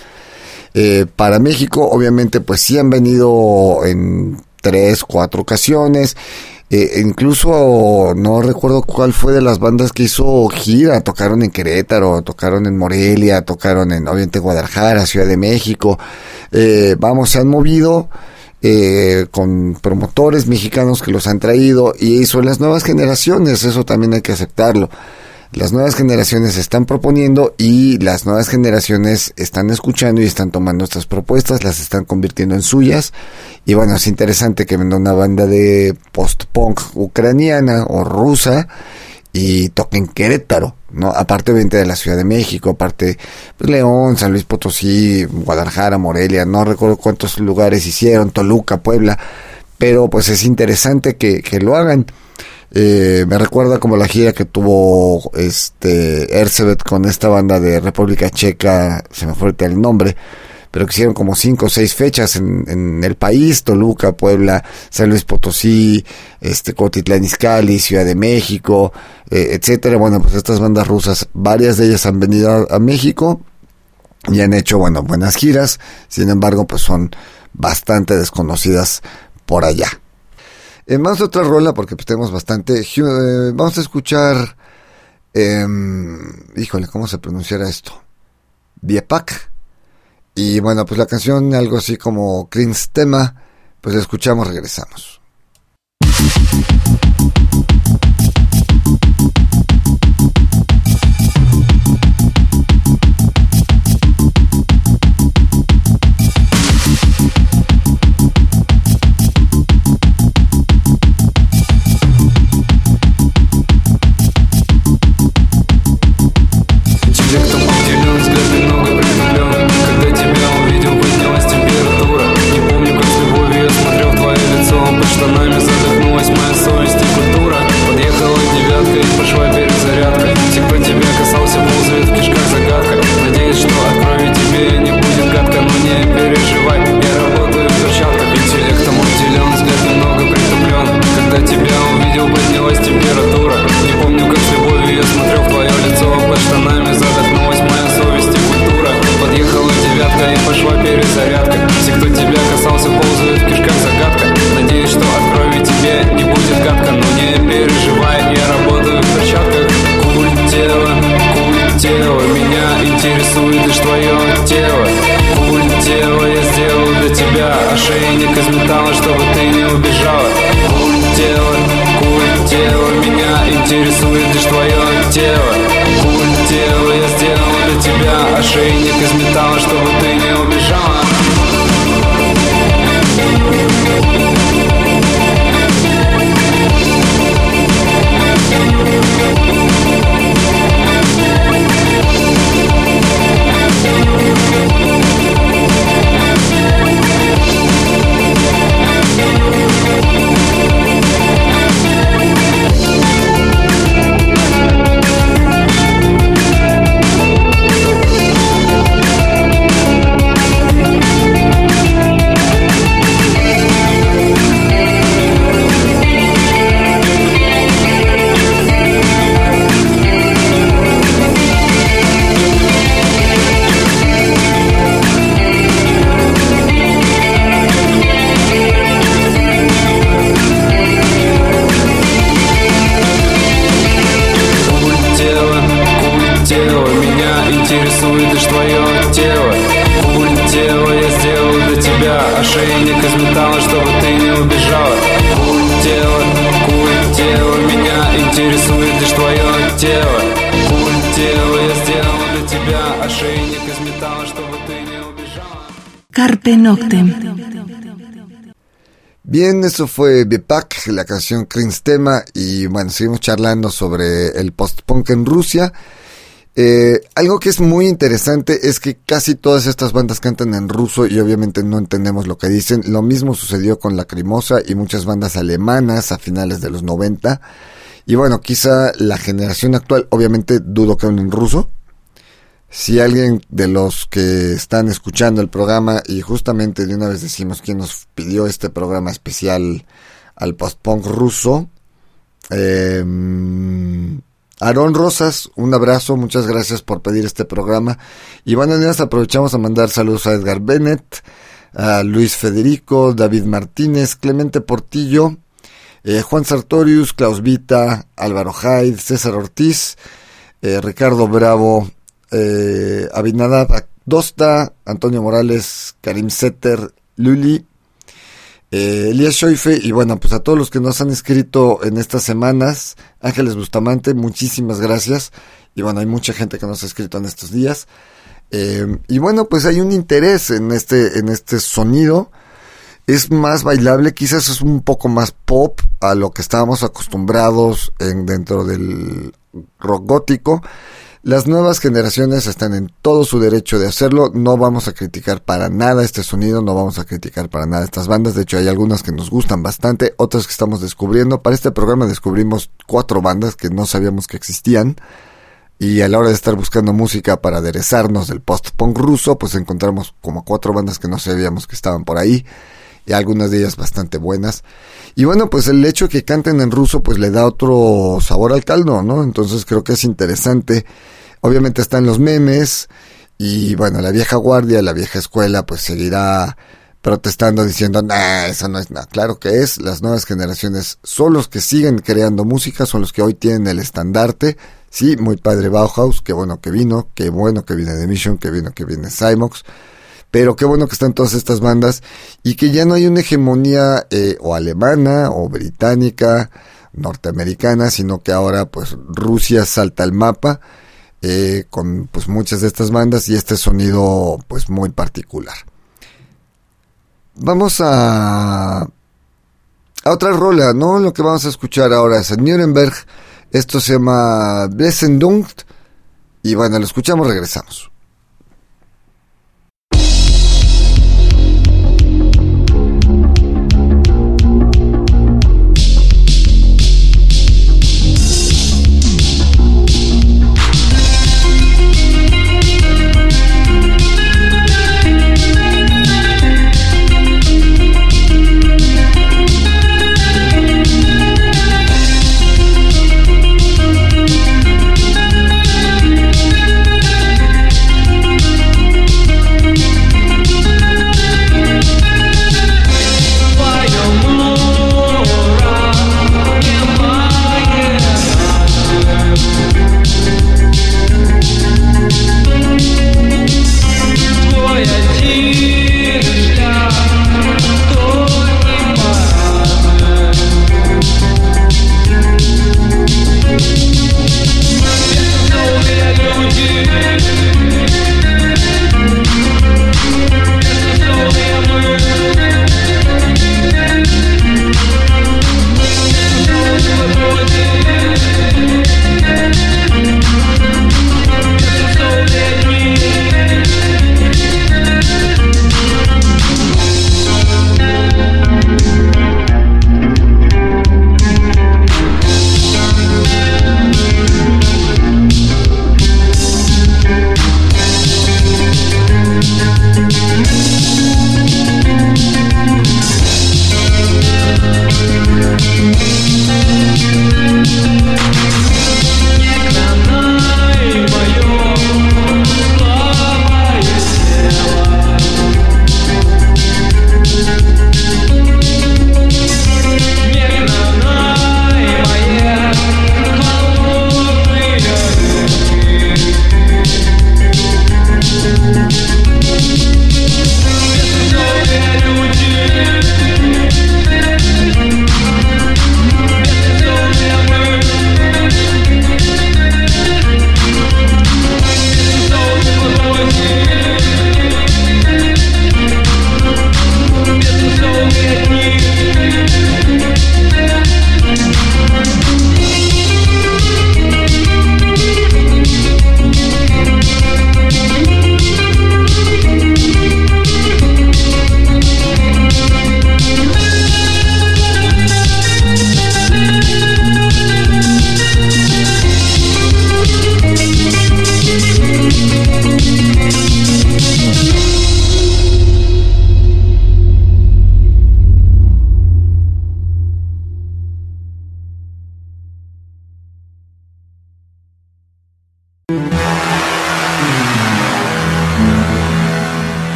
Eh, 0.74 1.06
para 1.14 1.38
México, 1.38 1.88
obviamente, 1.88 2.40
pues 2.40 2.60
sí 2.60 2.78
han 2.78 2.90
venido 2.90 3.84
en 3.84 4.42
tres, 4.60 5.04
cuatro 5.04 5.42
ocasiones. 5.42 6.16
Eh, 6.72 7.00
incluso 7.04 8.14
no 8.16 8.40
recuerdo 8.40 8.82
cuál 8.82 9.12
fue 9.12 9.32
de 9.32 9.42
las 9.42 9.58
bandas 9.58 9.92
que 9.92 10.04
hizo 10.04 10.48
gira. 10.48 11.00
Tocaron 11.00 11.42
en 11.42 11.50
Querétaro, 11.50 12.22
tocaron 12.22 12.66
en 12.66 12.78
Morelia, 12.78 13.42
tocaron 13.42 13.90
en 13.90 14.06
obviamente 14.06 14.38
Guadalajara, 14.38 15.04
Ciudad 15.04 15.26
de 15.26 15.36
México. 15.36 15.98
Eh, 16.52 16.94
vamos, 16.98 17.30
se 17.30 17.40
han 17.40 17.48
movido 17.48 18.08
eh, 18.62 19.26
con 19.30 19.78
promotores 19.80 20.46
mexicanos 20.46 21.02
que 21.02 21.10
los 21.10 21.26
han 21.26 21.40
traído 21.40 21.94
y 21.98 22.26
son 22.26 22.44
las 22.44 22.60
nuevas 22.60 22.84
generaciones, 22.84 23.64
eso 23.64 23.84
también 23.84 24.14
hay 24.14 24.20
que 24.20 24.32
aceptarlo. 24.32 24.90
Las 25.52 25.72
nuevas 25.72 25.96
generaciones 25.96 26.56
están 26.56 26.86
proponiendo 26.86 27.56
y 27.58 27.98
las 27.98 28.24
nuevas 28.24 28.48
generaciones 28.48 29.32
están 29.36 29.70
escuchando 29.70 30.22
y 30.22 30.24
están 30.24 30.52
tomando 30.52 30.84
estas 30.84 31.06
propuestas, 31.06 31.64
las 31.64 31.80
están 31.80 32.04
convirtiendo 32.04 32.54
en 32.54 32.62
suyas. 32.62 33.12
Y 33.66 33.74
bueno, 33.74 33.96
es 33.96 34.06
interesante 34.06 34.64
que 34.64 34.76
venga 34.76 34.96
una 34.96 35.12
banda 35.12 35.46
de 35.46 35.96
post-punk 36.12 36.80
ucraniana 36.94 37.84
o 37.88 38.04
rusa 38.04 38.68
y 39.32 39.70
toquen 39.70 40.06
Querétaro, 40.06 40.76
¿no? 40.92 41.08
Aparte 41.08 41.50
obviamente 41.50 41.78
de 41.78 41.86
la 41.86 41.96
Ciudad 41.96 42.16
de 42.16 42.24
México, 42.24 42.70
aparte 42.70 43.18
pues, 43.58 43.68
León, 43.68 44.16
San 44.16 44.30
Luis 44.30 44.44
Potosí, 44.44 45.24
Guadalajara, 45.24 45.98
Morelia, 45.98 46.44
no 46.44 46.64
recuerdo 46.64 46.96
cuántos 46.96 47.40
lugares 47.40 47.84
hicieron, 47.88 48.30
Toluca, 48.30 48.84
Puebla, 48.84 49.18
pero 49.78 50.08
pues 50.08 50.28
es 50.28 50.44
interesante 50.44 51.16
que, 51.16 51.42
que 51.42 51.58
lo 51.58 51.74
hagan. 51.74 52.06
Eh, 52.72 53.24
me 53.26 53.36
recuerda 53.36 53.78
como 53.78 53.96
la 53.96 54.06
gira 54.06 54.32
que 54.32 54.44
tuvo 54.44 55.32
este 55.34 56.38
Ercebet 56.38 56.82
con 56.84 57.04
esta 57.04 57.28
banda 57.28 57.58
de 57.58 57.80
República 57.80 58.30
Checa, 58.30 59.02
se 59.10 59.26
me 59.26 59.34
fue 59.34 59.52
el 59.58 59.80
nombre, 59.80 60.16
pero 60.70 60.86
que 60.86 60.92
hicieron 60.92 61.14
como 61.14 61.34
cinco 61.34 61.66
o 61.66 61.68
seis 61.68 61.94
fechas 61.94 62.36
en, 62.36 63.02
el 63.02 63.16
país, 63.16 63.64
Toluca, 63.64 64.12
Puebla, 64.12 64.62
San 64.88 65.10
Luis 65.10 65.24
Potosí, 65.24 66.04
este 66.40 66.74
Cotitlán 66.74 67.24
Izcalli, 67.24 67.80
Ciudad 67.80 68.04
de 68.04 68.14
México, 68.14 68.92
eh, 69.28 69.48
etcétera. 69.60 69.96
Bueno, 69.96 70.22
pues 70.22 70.34
estas 70.34 70.60
bandas 70.60 70.86
rusas, 70.86 71.28
varias 71.32 71.76
de 71.76 71.86
ellas 71.86 72.06
han 72.06 72.20
venido 72.20 72.68
a, 72.70 72.76
a 72.76 72.78
México 72.78 73.40
y 74.28 74.40
han 74.40 74.52
hecho, 74.52 74.78
bueno, 74.78 75.02
buenas 75.02 75.34
giras, 75.34 75.80
sin 76.06 76.28
embargo, 76.28 76.68
pues 76.68 76.82
son 76.82 77.10
bastante 77.52 78.16
desconocidas 78.16 79.02
por 79.44 79.64
allá. 79.64 79.88
Eh, 80.90 80.96
vamos 80.96 81.20
a 81.20 81.26
otra 81.26 81.44
rola 81.44 81.72
porque 81.72 81.94
pues, 81.94 82.04
tenemos 82.04 82.32
bastante. 82.32 82.80
Eh, 82.80 83.52
vamos 83.54 83.78
a 83.78 83.80
escuchar. 83.80 84.56
Eh, 85.32 85.64
híjole, 86.56 86.88
¿cómo 86.88 87.06
se 87.06 87.18
pronunciará 87.18 87.68
esto? 87.68 87.92
Biepak. 88.80 89.52
Y 90.34 90.58
bueno, 90.58 90.84
pues 90.84 90.98
la 90.98 91.06
canción, 91.06 91.54
algo 91.54 91.78
así 91.78 91.96
como 91.96 92.48
Crin's 92.48 92.90
tema. 92.90 93.36
Pues 93.80 93.94
la 93.94 94.00
escuchamos, 94.00 94.48
regresamos. 94.48 95.20
Bien, 259.42 259.64
eso 259.64 259.86
fue 259.86 260.24
Bepak, 260.26 260.88
la 260.88 261.06
canción 261.06 261.46
Crin's 261.46 261.82
tema, 261.82 262.22
y 262.34 262.66
bueno, 262.66 262.90
seguimos 262.90 263.20
charlando 263.20 263.70
sobre 263.70 264.38
el 264.38 264.52
post-punk 264.52 265.08
en 265.08 265.24
Rusia. 265.24 265.72
Eh, 266.54 267.00
algo 267.14 267.40
que 267.40 267.48
es 267.48 267.58
muy 267.58 267.86
interesante 267.86 268.68
es 268.68 268.80
que 268.80 268.98
casi 268.98 269.36
todas 269.36 269.64
estas 269.64 269.94
bandas 269.94 270.20
cantan 270.20 270.54
en 270.54 270.68
ruso 270.68 271.06
y 271.06 271.18
obviamente 271.20 271.62
no 271.62 271.78
entendemos 271.78 272.26
lo 272.26 272.36
que 272.36 272.50
dicen. 272.50 272.82
Lo 272.88 273.00
mismo 273.00 273.34
sucedió 273.34 273.78
con 273.78 273.96
Lacrimosa 273.96 274.58
y 274.62 274.74
muchas 274.74 275.06
bandas 275.06 275.38
alemanas 275.38 276.12
a 276.12 276.18
finales 276.18 276.60
de 276.60 276.68
los 276.68 276.82
90. 276.82 277.40
Y 278.04 278.16
bueno, 278.16 278.42
quizá 278.42 278.92
la 278.98 279.16
generación 279.16 279.74
actual, 279.74 280.06
obviamente 280.10 280.58
dudo 280.60 280.98
que 280.98 281.06
hablen 281.06 281.24
en 281.24 281.30
ruso. 281.30 281.70
Si 282.72 283.00
alguien 283.00 283.42
de 283.48 283.66
los 283.66 284.06
que 284.06 284.52
están 284.52 284.86
escuchando 284.88 285.42
el 285.42 285.48
programa, 285.48 286.02
y 286.06 286.20
justamente 286.20 286.86
de 286.86 286.94
una 286.94 287.08
vez 287.08 287.20
decimos 287.20 287.62
quién 287.62 287.78
nos 287.78 288.06
pidió 288.14 288.46
este 288.46 288.70
programa 288.70 289.10
especial 289.10 289.84
al 290.36 290.54
post-punk 290.54 291.04
ruso, 291.04 291.68
eh, 292.50 293.04
Aarón 294.60 294.94
Rosas, 294.94 295.50
un 295.56 295.74
abrazo, 295.74 296.16
muchas 296.16 296.46
gracias 296.46 296.82
por 296.82 297.02
pedir 297.02 297.24
este 297.24 297.44
programa. 297.44 297.98
Y 298.44 298.54
bueno, 298.54 298.74
además 298.74 299.00
aprovechamos 299.00 299.52
a 299.54 299.58
mandar 299.58 299.88
saludos 299.88 300.26
a 300.26 300.32
Edgar 300.32 300.60
Bennett, 300.60 301.24
a 301.74 302.04
Luis 302.04 302.36
Federico, 302.36 303.14
David 303.14 303.44
Martínez, 303.44 304.14
Clemente 304.14 304.60
Portillo, 304.60 305.38
eh, 306.04 306.22
Juan 306.22 306.44
Sartorius, 306.44 307.14
Klaus 307.14 307.42
Vita, 307.42 308.06
Álvaro 308.16 308.54
Haid, 308.54 308.96
César 308.98 309.34
Ortiz, 309.34 309.96
eh, 310.62 310.80
Ricardo 310.80 311.26
Bravo, 311.26 311.90
eh, 312.30 313.08
Abinadab 313.12 313.86
Antonio 314.84 315.22
Morales, 315.22 315.94
Karim 316.00 316.30
Setter, 316.30 316.92
Luli, 317.16 317.64
eh, 318.72 319.08
Elías 319.10 319.34
Schoife 319.34 319.78
y 319.82 319.92
bueno, 319.92 320.18
pues 320.18 320.32
a 320.32 320.40
todos 320.40 320.58
los 320.58 320.70
que 320.70 320.80
nos 320.80 321.00
han 321.00 321.10
escrito 321.10 321.80
en 321.84 321.96
estas 321.96 322.22
semanas, 322.22 322.96
Ángeles 323.20 323.56
Bustamante, 323.56 324.14
muchísimas 324.14 324.80
gracias. 324.80 325.32
Y 325.74 325.82
bueno, 325.82 326.00
hay 326.00 326.06
mucha 326.06 326.32
gente 326.32 326.58
que 326.58 326.66
nos 326.66 326.82
ha 326.82 326.86
escrito 326.86 327.18
en 327.18 327.24
estos 327.24 327.52
días. 327.52 327.86
Eh, 328.50 328.98
y 329.08 329.18
bueno, 329.18 329.46
pues 329.46 329.64
hay 329.66 329.80
un 329.80 329.92
interés 329.92 330.50
en 330.50 330.72
este, 330.72 331.18
en 331.18 331.28
este 331.28 331.60
sonido. 331.60 332.30
Es 333.06 333.30
más 333.30 333.64
bailable, 333.64 334.14
quizás 334.14 334.48
es 334.48 334.60
un 334.60 334.82
poco 334.82 335.08
más 335.08 335.32
pop 335.32 335.80
a 336.00 336.14
lo 336.14 336.30
que 336.30 336.42
estábamos 336.42 336.82
acostumbrados 336.82 337.92
en, 337.98 338.26
dentro 338.26 338.64
del 338.64 339.32
rock 339.78 340.06
gótico. 340.06 340.62
Las 341.22 341.46
nuevas 341.46 341.80
generaciones 341.80 342.46
están 342.46 342.72
en 342.72 342.90
todo 343.02 343.24
su 343.24 343.40
derecho 343.40 343.78
de 343.78 343.86
hacerlo. 343.86 344.30
No 344.32 344.56
vamos 344.56 344.88
a 344.88 344.94
criticar 344.94 345.42
para 345.42 345.68
nada 345.68 346.02
este 346.02 346.22
sonido, 346.22 346.62
no 346.62 346.74
vamos 346.74 346.98
a 346.98 347.04
criticar 347.04 347.50
para 347.50 347.66
nada 347.66 347.84
estas 347.84 348.08
bandas. 348.08 348.34
De 348.34 348.42
hecho, 348.42 348.56
hay 348.56 348.68
algunas 348.68 349.02
que 349.02 349.12
nos 349.12 349.28
gustan 349.28 349.62
bastante, 349.62 350.14
otras 350.16 350.46
que 350.46 350.52
estamos 350.52 350.80
descubriendo. 350.80 351.42
Para 351.42 351.54
este 351.54 351.72
programa 351.72 352.06
descubrimos 352.06 352.70
cuatro 352.86 353.20
bandas 353.20 353.54
que 353.54 353.68
no 353.68 353.84
sabíamos 353.84 354.26
que 354.28 354.38
existían. 354.38 354.96
Y 355.78 356.00
a 356.00 356.08
la 356.08 356.18
hora 356.18 356.28
de 356.28 356.34
estar 356.34 356.54
buscando 356.56 356.94
música 356.94 357.42
para 357.42 357.58
aderezarnos 357.58 358.28
del 358.28 358.40
post-punk 358.40 358.96
ruso, 358.96 359.36
pues 359.36 359.54
encontramos 359.54 360.14
como 360.22 360.46
cuatro 360.46 360.72
bandas 360.72 360.98
que 360.98 361.08
no 361.08 361.18
sabíamos 361.18 361.66
que 361.66 361.74
estaban 361.74 362.04
por 362.04 362.16
ahí. 362.16 362.46
Y 363.06 363.12
algunas 363.12 363.50
de 363.50 363.58
ellas 363.58 363.76
bastante 363.76 364.18
buenas. 364.18 364.62
Y 365.14 365.24
bueno, 365.24 365.50
pues 365.50 365.68
el 365.68 365.84
hecho 365.84 366.06
de 366.06 366.10
que 366.10 366.24
canten 366.24 366.60
en 366.60 366.70
ruso, 366.70 367.02
pues 367.02 367.18
le 367.18 367.30
da 367.30 367.46
otro 367.46 368.18
sabor 368.20 368.52
al 368.52 368.64
caldo, 368.64 369.02
¿no? 369.02 369.22
Entonces 369.22 369.64
creo 369.64 369.82
que 369.82 369.94
es 369.94 370.04
interesante. 370.04 370.84
Obviamente 371.40 371.82
están 371.82 372.06
los 372.06 372.18
memes. 372.18 372.88
Y 373.38 373.74
bueno, 373.74 374.00
la 374.00 374.10
vieja 374.10 374.36
guardia, 374.36 374.82
la 374.82 374.92
vieja 374.92 375.18
escuela, 375.18 375.64
pues 375.64 375.80
seguirá 375.80 376.56
protestando 377.00 377.64
diciendo, 377.64 378.02
nah, 378.02 378.46
eso 378.46 378.68
no 378.68 378.78
es 378.78 378.90
nada. 378.90 379.06
Claro 379.06 379.38
que 379.38 379.62
es, 379.62 379.80
las 379.80 380.02
nuevas 380.02 380.26
generaciones 380.26 380.98
son 381.02 381.32
los 381.32 381.48
que 381.48 381.60
siguen 381.60 381.98
creando 381.98 382.44
música, 382.44 382.86
son 382.86 383.00
los 383.00 383.12
que 383.12 383.22
hoy 383.22 383.34
tienen 383.34 383.66
el 383.66 383.78
estandarte. 383.78 384.56
Sí, 384.90 385.16
muy 385.16 385.36
padre 385.36 385.68
Bauhaus, 385.68 386.20
qué 386.20 386.32
bueno 386.32 386.60
que 386.60 386.70
vino, 386.70 387.08
qué 387.14 387.30
bueno 387.30 387.64
que 387.64 387.74
viene 387.74 387.96
The 387.96 388.06
Mission, 388.06 388.38
qué 388.38 388.50
bueno 388.50 388.72
que 388.72 388.84
viene 388.84 389.08
Cymox. 389.08 389.64
Pero 390.30 390.56
qué 390.56 390.64
bueno 390.64 390.86
que 390.86 390.92
están 390.92 391.12
todas 391.12 391.34
estas 391.34 391.60
bandas 391.60 392.02
y 392.42 392.54
que 392.54 392.70
ya 392.70 392.84
no 392.84 392.94
hay 392.94 393.06
una 393.06 393.20
hegemonía 393.20 394.06
eh, 394.10 394.36
o 394.40 394.54
alemana 394.54 395.30
o 395.30 395.48
británica, 395.48 396.50
norteamericana, 396.92 397.90
sino 397.90 398.20
que 398.20 398.32
ahora 398.32 398.66
pues 398.66 398.96
Rusia 399.08 399.64
salta 399.66 400.02
al 400.02 400.12
mapa 400.12 400.60
eh, 401.22 401.64
con 401.68 402.08
pues 402.10 402.28
muchas 402.28 402.60
de 402.60 402.68
estas 402.68 402.90
bandas 402.90 403.28
y 403.28 403.34
este 403.34 403.56
sonido 403.56 404.38
pues 404.46 404.70
muy 404.70 404.90
particular. 404.90 405.56
Vamos 407.34 407.80
a 407.80 408.86
a 410.02 410.10
otra 410.12 410.32
rola, 410.32 410.72
¿no? 410.72 410.98
Lo 410.98 411.12
que 411.12 411.22
vamos 411.22 411.44
a 411.44 411.48
escuchar 411.48 411.92
ahora 411.92 412.20
es 412.20 412.30
en 412.30 412.44
Nuremberg. 412.44 412.94
Esto 413.50 413.80
se 413.80 413.94
llama 413.94 414.66
Blessendunkt. 414.68 415.62
Y 416.42 416.54
bueno, 416.54 416.78
lo 416.78 416.84
escuchamos, 416.84 417.26
regresamos. 417.26 417.90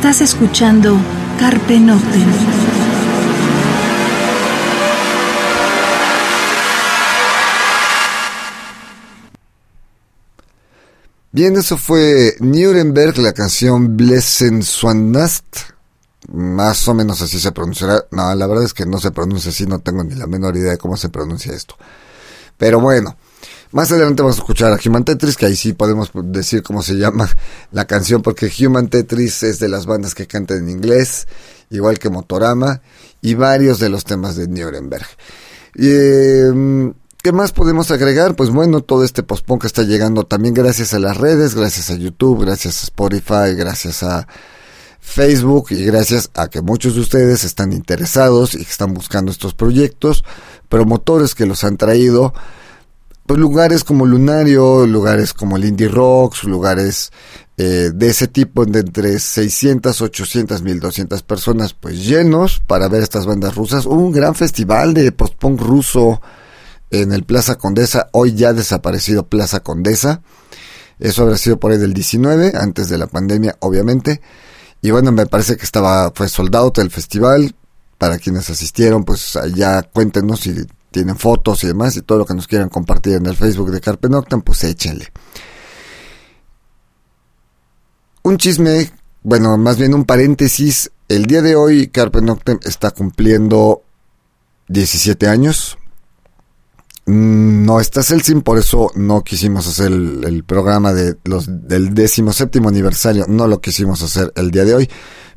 Estás 0.00 0.22
escuchando 0.22 0.96
Carpe 1.38 1.78
Noctem. 1.78 2.26
Bien, 11.30 11.54
eso 11.54 11.76
fue 11.76 12.34
Nuremberg, 12.40 13.18
la 13.18 13.34
canción 13.34 13.98
Blessenswanast. 13.98 15.44
Más 16.32 16.88
o 16.88 16.94
menos 16.94 17.20
así 17.20 17.38
se 17.38 17.52
pronunciará. 17.52 18.06
No, 18.10 18.34
la 18.34 18.46
verdad 18.46 18.64
es 18.64 18.72
que 18.72 18.86
no 18.86 18.98
se 19.00 19.10
pronuncia 19.10 19.50
así, 19.50 19.66
no 19.66 19.80
tengo 19.80 20.02
ni 20.02 20.14
la 20.14 20.26
menor 20.26 20.56
idea 20.56 20.70
de 20.70 20.78
cómo 20.78 20.96
se 20.96 21.10
pronuncia 21.10 21.52
esto. 21.52 21.76
Pero 22.56 22.80
bueno, 22.80 23.18
más 23.72 23.92
adelante 23.92 24.22
vamos 24.22 24.36
a 24.36 24.40
escuchar 24.40 24.72
a 24.72 24.78
Human 24.84 25.04
Tetris, 25.04 25.36
que 25.36 25.46
ahí 25.46 25.56
sí 25.56 25.72
podemos 25.72 26.10
decir 26.14 26.62
cómo 26.62 26.82
se 26.82 26.94
llama 26.94 27.28
la 27.72 27.86
canción, 27.86 28.22
porque 28.22 28.50
Human 28.64 28.88
Tetris 28.88 29.42
es 29.42 29.58
de 29.58 29.68
las 29.68 29.86
bandas 29.86 30.14
que 30.14 30.26
cantan 30.26 30.58
en 30.58 30.70
inglés, 30.70 31.28
igual 31.70 31.98
que 31.98 32.10
Motorama, 32.10 32.82
y 33.20 33.34
varios 33.34 33.78
de 33.78 33.88
los 33.88 34.04
temas 34.04 34.36
de 34.36 34.48
Nuremberg. 34.48 35.06
Eh, 35.76 36.92
¿Qué 37.22 37.32
más 37.32 37.52
podemos 37.52 37.90
agregar? 37.90 38.34
Pues 38.34 38.48
bueno, 38.48 38.80
todo 38.80 39.04
este 39.04 39.22
postpon 39.22 39.58
que 39.58 39.66
está 39.66 39.82
llegando 39.82 40.24
también 40.24 40.54
gracias 40.54 40.94
a 40.94 40.98
las 40.98 41.18
redes, 41.18 41.54
gracias 41.54 41.90
a 41.90 41.94
YouTube, 41.94 42.46
gracias 42.46 42.80
a 42.80 42.84
Spotify, 42.84 43.54
gracias 43.54 44.02
a 44.02 44.26
Facebook 45.00 45.66
y 45.70 45.84
gracias 45.84 46.30
a 46.32 46.48
que 46.48 46.62
muchos 46.62 46.94
de 46.94 47.02
ustedes 47.02 47.44
están 47.44 47.74
interesados 47.74 48.54
y 48.54 48.62
están 48.62 48.94
buscando 48.94 49.30
estos 49.30 49.52
proyectos, 49.52 50.24
promotores 50.70 51.34
que 51.34 51.44
los 51.44 51.62
han 51.62 51.76
traído, 51.76 52.32
pues 53.30 53.38
lugares 53.38 53.84
como 53.84 54.06
Lunario, 54.06 54.88
lugares 54.88 55.32
como 55.32 55.56
el 55.56 55.64
Indie 55.64 55.86
Rocks, 55.86 56.42
lugares 56.42 57.12
eh, 57.56 57.92
de 57.94 58.08
ese 58.08 58.26
tipo 58.26 58.66
de 58.66 58.80
entre 58.80 59.20
600, 59.20 60.00
800, 60.00 60.60
1200 60.62 61.22
personas, 61.22 61.72
pues 61.72 62.04
llenos 62.04 62.60
para 62.66 62.88
ver 62.88 63.04
estas 63.04 63.26
bandas 63.26 63.54
rusas. 63.54 63.86
Hubo 63.86 64.00
un 64.00 64.10
gran 64.10 64.34
festival 64.34 64.94
de 64.94 65.12
post-punk 65.12 65.60
ruso 65.60 66.20
en 66.90 67.12
el 67.12 67.22
Plaza 67.22 67.54
Condesa, 67.54 68.08
hoy 68.10 68.34
ya 68.34 68.52
desaparecido 68.52 69.28
Plaza 69.28 69.60
Condesa. 69.60 70.22
Eso 70.98 71.22
habrá 71.22 71.38
sido 71.38 71.60
por 71.60 71.70
ahí 71.70 71.78
del 71.78 71.94
19, 71.94 72.54
antes 72.56 72.88
de 72.88 72.98
la 72.98 73.06
pandemia, 73.06 73.54
obviamente. 73.60 74.20
Y 74.82 74.90
bueno, 74.90 75.12
me 75.12 75.26
parece 75.26 75.56
que 75.56 75.64
estaba, 75.64 76.10
fue 76.12 76.28
soldado 76.28 76.72
el 76.78 76.90
festival. 76.90 77.54
Para 77.96 78.18
quienes 78.18 78.50
asistieron, 78.50 79.04
pues 79.04 79.36
allá 79.36 79.82
cuéntenos 79.82 80.40
si 80.40 80.66
tienen 80.90 81.16
fotos 81.16 81.62
y 81.64 81.68
demás, 81.68 81.96
y 81.96 82.02
todo 82.02 82.18
lo 82.18 82.26
que 82.26 82.34
nos 82.34 82.46
quieran 82.46 82.68
compartir 82.68 83.14
en 83.14 83.26
el 83.26 83.36
Facebook 83.36 83.70
de 83.70 83.80
Carpe 83.80 84.08
Noctem, 84.08 84.42
pues 84.42 84.64
échenle. 84.64 85.08
Un 88.22 88.36
chisme, 88.36 88.90
bueno, 89.22 89.56
más 89.56 89.78
bien 89.78 89.94
un 89.94 90.04
paréntesis. 90.04 90.90
El 91.08 91.26
día 91.26 91.42
de 91.42 91.56
hoy 91.56 91.88
Carpe 91.88 92.20
Noctem 92.20 92.58
está 92.64 92.90
cumpliendo 92.90 93.82
17 94.68 95.26
años. 95.26 95.78
No 97.06 97.80
está 97.80 98.02
Celsin, 98.02 98.42
por 98.42 98.58
eso 98.58 98.92
no 98.94 99.24
quisimos 99.24 99.66
hacer 99.66 99.90
el, 99.90 100.44
programa 100.44 100.92
de 100.92 101.16
los, 101.24 101.46
del 101.66 101.92
décimo 101.94 102.32
séptimo 102.32 102.68
aniversario, 102.68 103.24
no 103.26 103.48
lo 103.48 103.60
quisimos 103.60 104.02
hacer 104.02 104.32
el 104.36 104.52
día 104.52 104.64
de 104.64 104.74
hoy, 104.74 104.90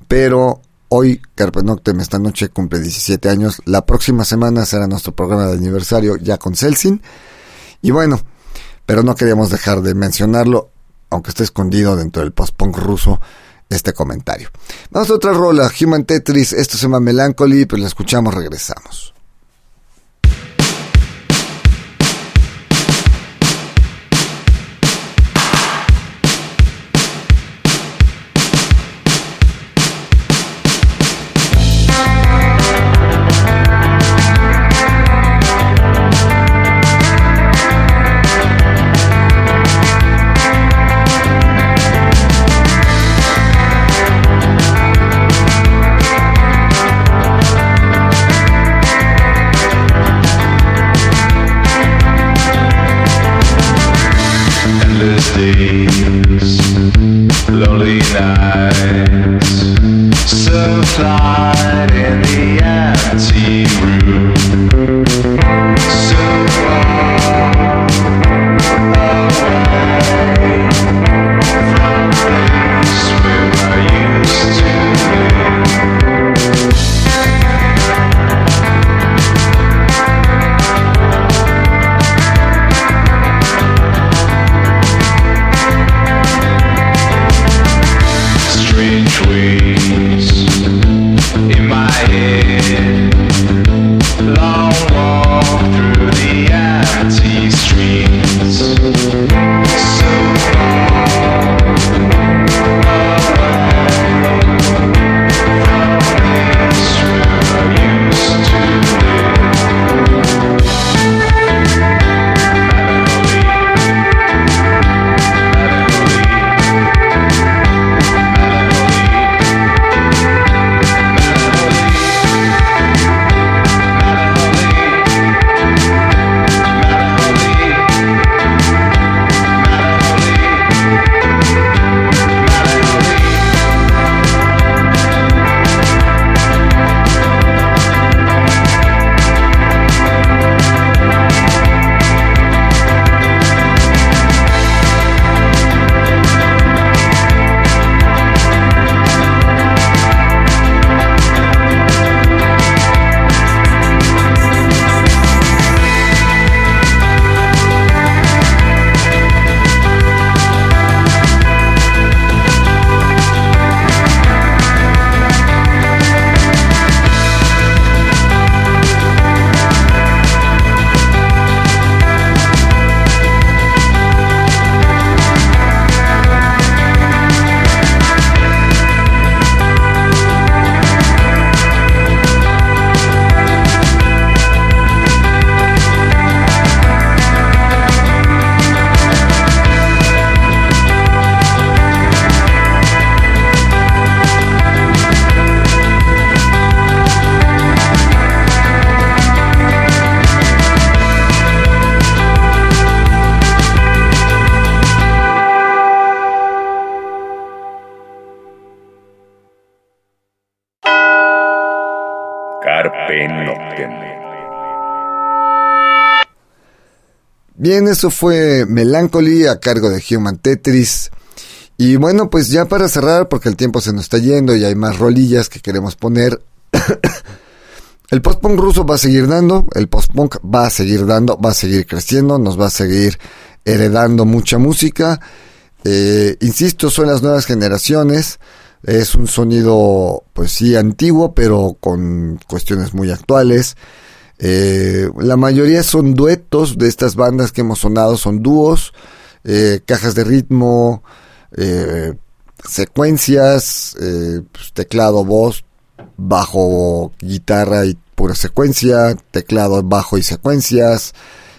pero 0.08 0.62
hoy 0.96 1.20
Carpe 1.34 1.64
Noctem 1.64 2.00
esta 2.02 2.20
noche 2.20 2.50
cumple 2.50 2.80
17 2.80 3.28
años, 3.28 3.64
la 3.66 3.84
próxima 3.84 4.24
semana 4.26 4.64
será 4.64 4.86
nuestro 4.86 5.16
programa 5.16 5.48
de 5.48 5.54
aniversario 5.54 6.18
ya 6.18 6.38
con 6.38 6.56
Celsin, 6.56 7.02
y 7.82 7.90
bueno, 7.90 8.22
pero 8.86 9.02
no 9.02 9.16
queríamos 9.16 9.50
dejar 9.50 9.82
de 9.82 9.96
mencionarlo, 9.96 10.70
aunque 11.10 11.32
esté 11.32 11.44
escondido 11.44 11.96
dentro 11.96 12.22
del 12.22 12.32
post-punk 12.32 12.78
ruso, 12.78 13.20
este 13.70 13.94
comentario. 13.94 14.50
Vamos 14.92 15.10
a 15.10 15.16
otra 15.16 15.34
rola, 15.34 15.72
Human 15.82 16.06
Tetris, 16.06 16.54
esto 16.54 16.78
se 16.78 16.84
llama 16.84 17.00
Melancholy, 17.00 17.66
pues 17.66 17.82
la 17.82 17.88
escuchamos, 17.88 18.32
regresamos. 18.32 19.13
Bien, 217.64 217.88
eso 217.88 218.10
fue 218.10 218.66
Melancholy 218.68 219.48
a 219.48 219.58
cargo 219.62 219.90
de 219.90 220.04
Human 220.12 220.38
Tetris. 220.38 221.12
Y 221.78 221.96
bueno, 221.96 222.30
pues 222.30 222.50
ya 222.50 222.66
para 222.66 222.90
cerrar, 222.90 223.30
porque 223.30 223.48
el 223.48 223.56
tiempo 223.56 223.80
se 223.80 223.94
nos 223.94 224.04
está 224.04 224.18
yendo 224.18 224.54
y 224.54 224.66
hay 224.66 224.76
más 224.76 225.00
rolillas 225.00 225.48
que 225.48 225.62
queremos 225.62 225.96
poner. 225.96 226.42
el 228.10 228.22
post-punk 228.22 228.60
ruso 228.60 228.86
va 228.86 228.96
a 228.96 228.98
seguir 228.98 229.30
dando, 229.30 229.66
el 229.76 229.88
post-punk 229.88 230.40
va 230.44 230.66
a 230.66 230.70
seguir 230.70 231.06
dando, 231.06 231.40
va 231.40 231.52
a 231.52 231.54
seguir 231.54 231.88
creciendo, 231.88 232.38
nos 232.38 232.60
va 232.60 232.66
a 232.66 232.70
seguir 232.70 233.18
heredando 233.64 234.26
mucha 234.26 234.58
música. 234.58 235.22
Eh, 235.86 236.36
insisto, 236.42 236.90
son 236.90 237.08
las 237.08 237.22
nuevas 237.22 237.46
generaciones. 237.46 238.40
Es 238.84 239.16
un 239.16 239.28
sonido, 239.28 240.26
pues 240.34 240.52
sí, 240.52 240.76
antiguo, 240.76 241.34
pero 241.34 241.78
con 241.80 242.42
cuestiones 242.46 242.94
muy 242.94 243.10
actuales. 243.10 243.78
Eh, 244.46 245.10
la 245.20 245.38
mayoría 245.38 245.84
son 245.84 246.16
duetos 246.16 246.78
de 246.78 246.90
estas 246.90 247.16
bandas 247.16 247.54
que 247.54 247.62
hemos 247.62 247.80
sonado, 247.80 248.18
son 248.18 248.44
dúos, 248.44 248.92
eh, 249.46 249.80
cajas 249.86 250.16
de 250.16 250.26
ritmo, 250.26 251.02
eh, 251.56 252.14
secuencias, 252.68 253.96
eh, 254.02 254.42
pues, 254.52 254.74
teclado, 254.74 255.24
voz, 255.24 255.64
bajo, 256.18 257.14
guitarra 257.20 257.86
y 257.86 257.98
pura 258.16 258.36
secuencia, 258.36 259.16
teclado, 259.32 259.82
bajo 259.82 260.18
y 260.18 260.24
secuencias, 260.24 261.14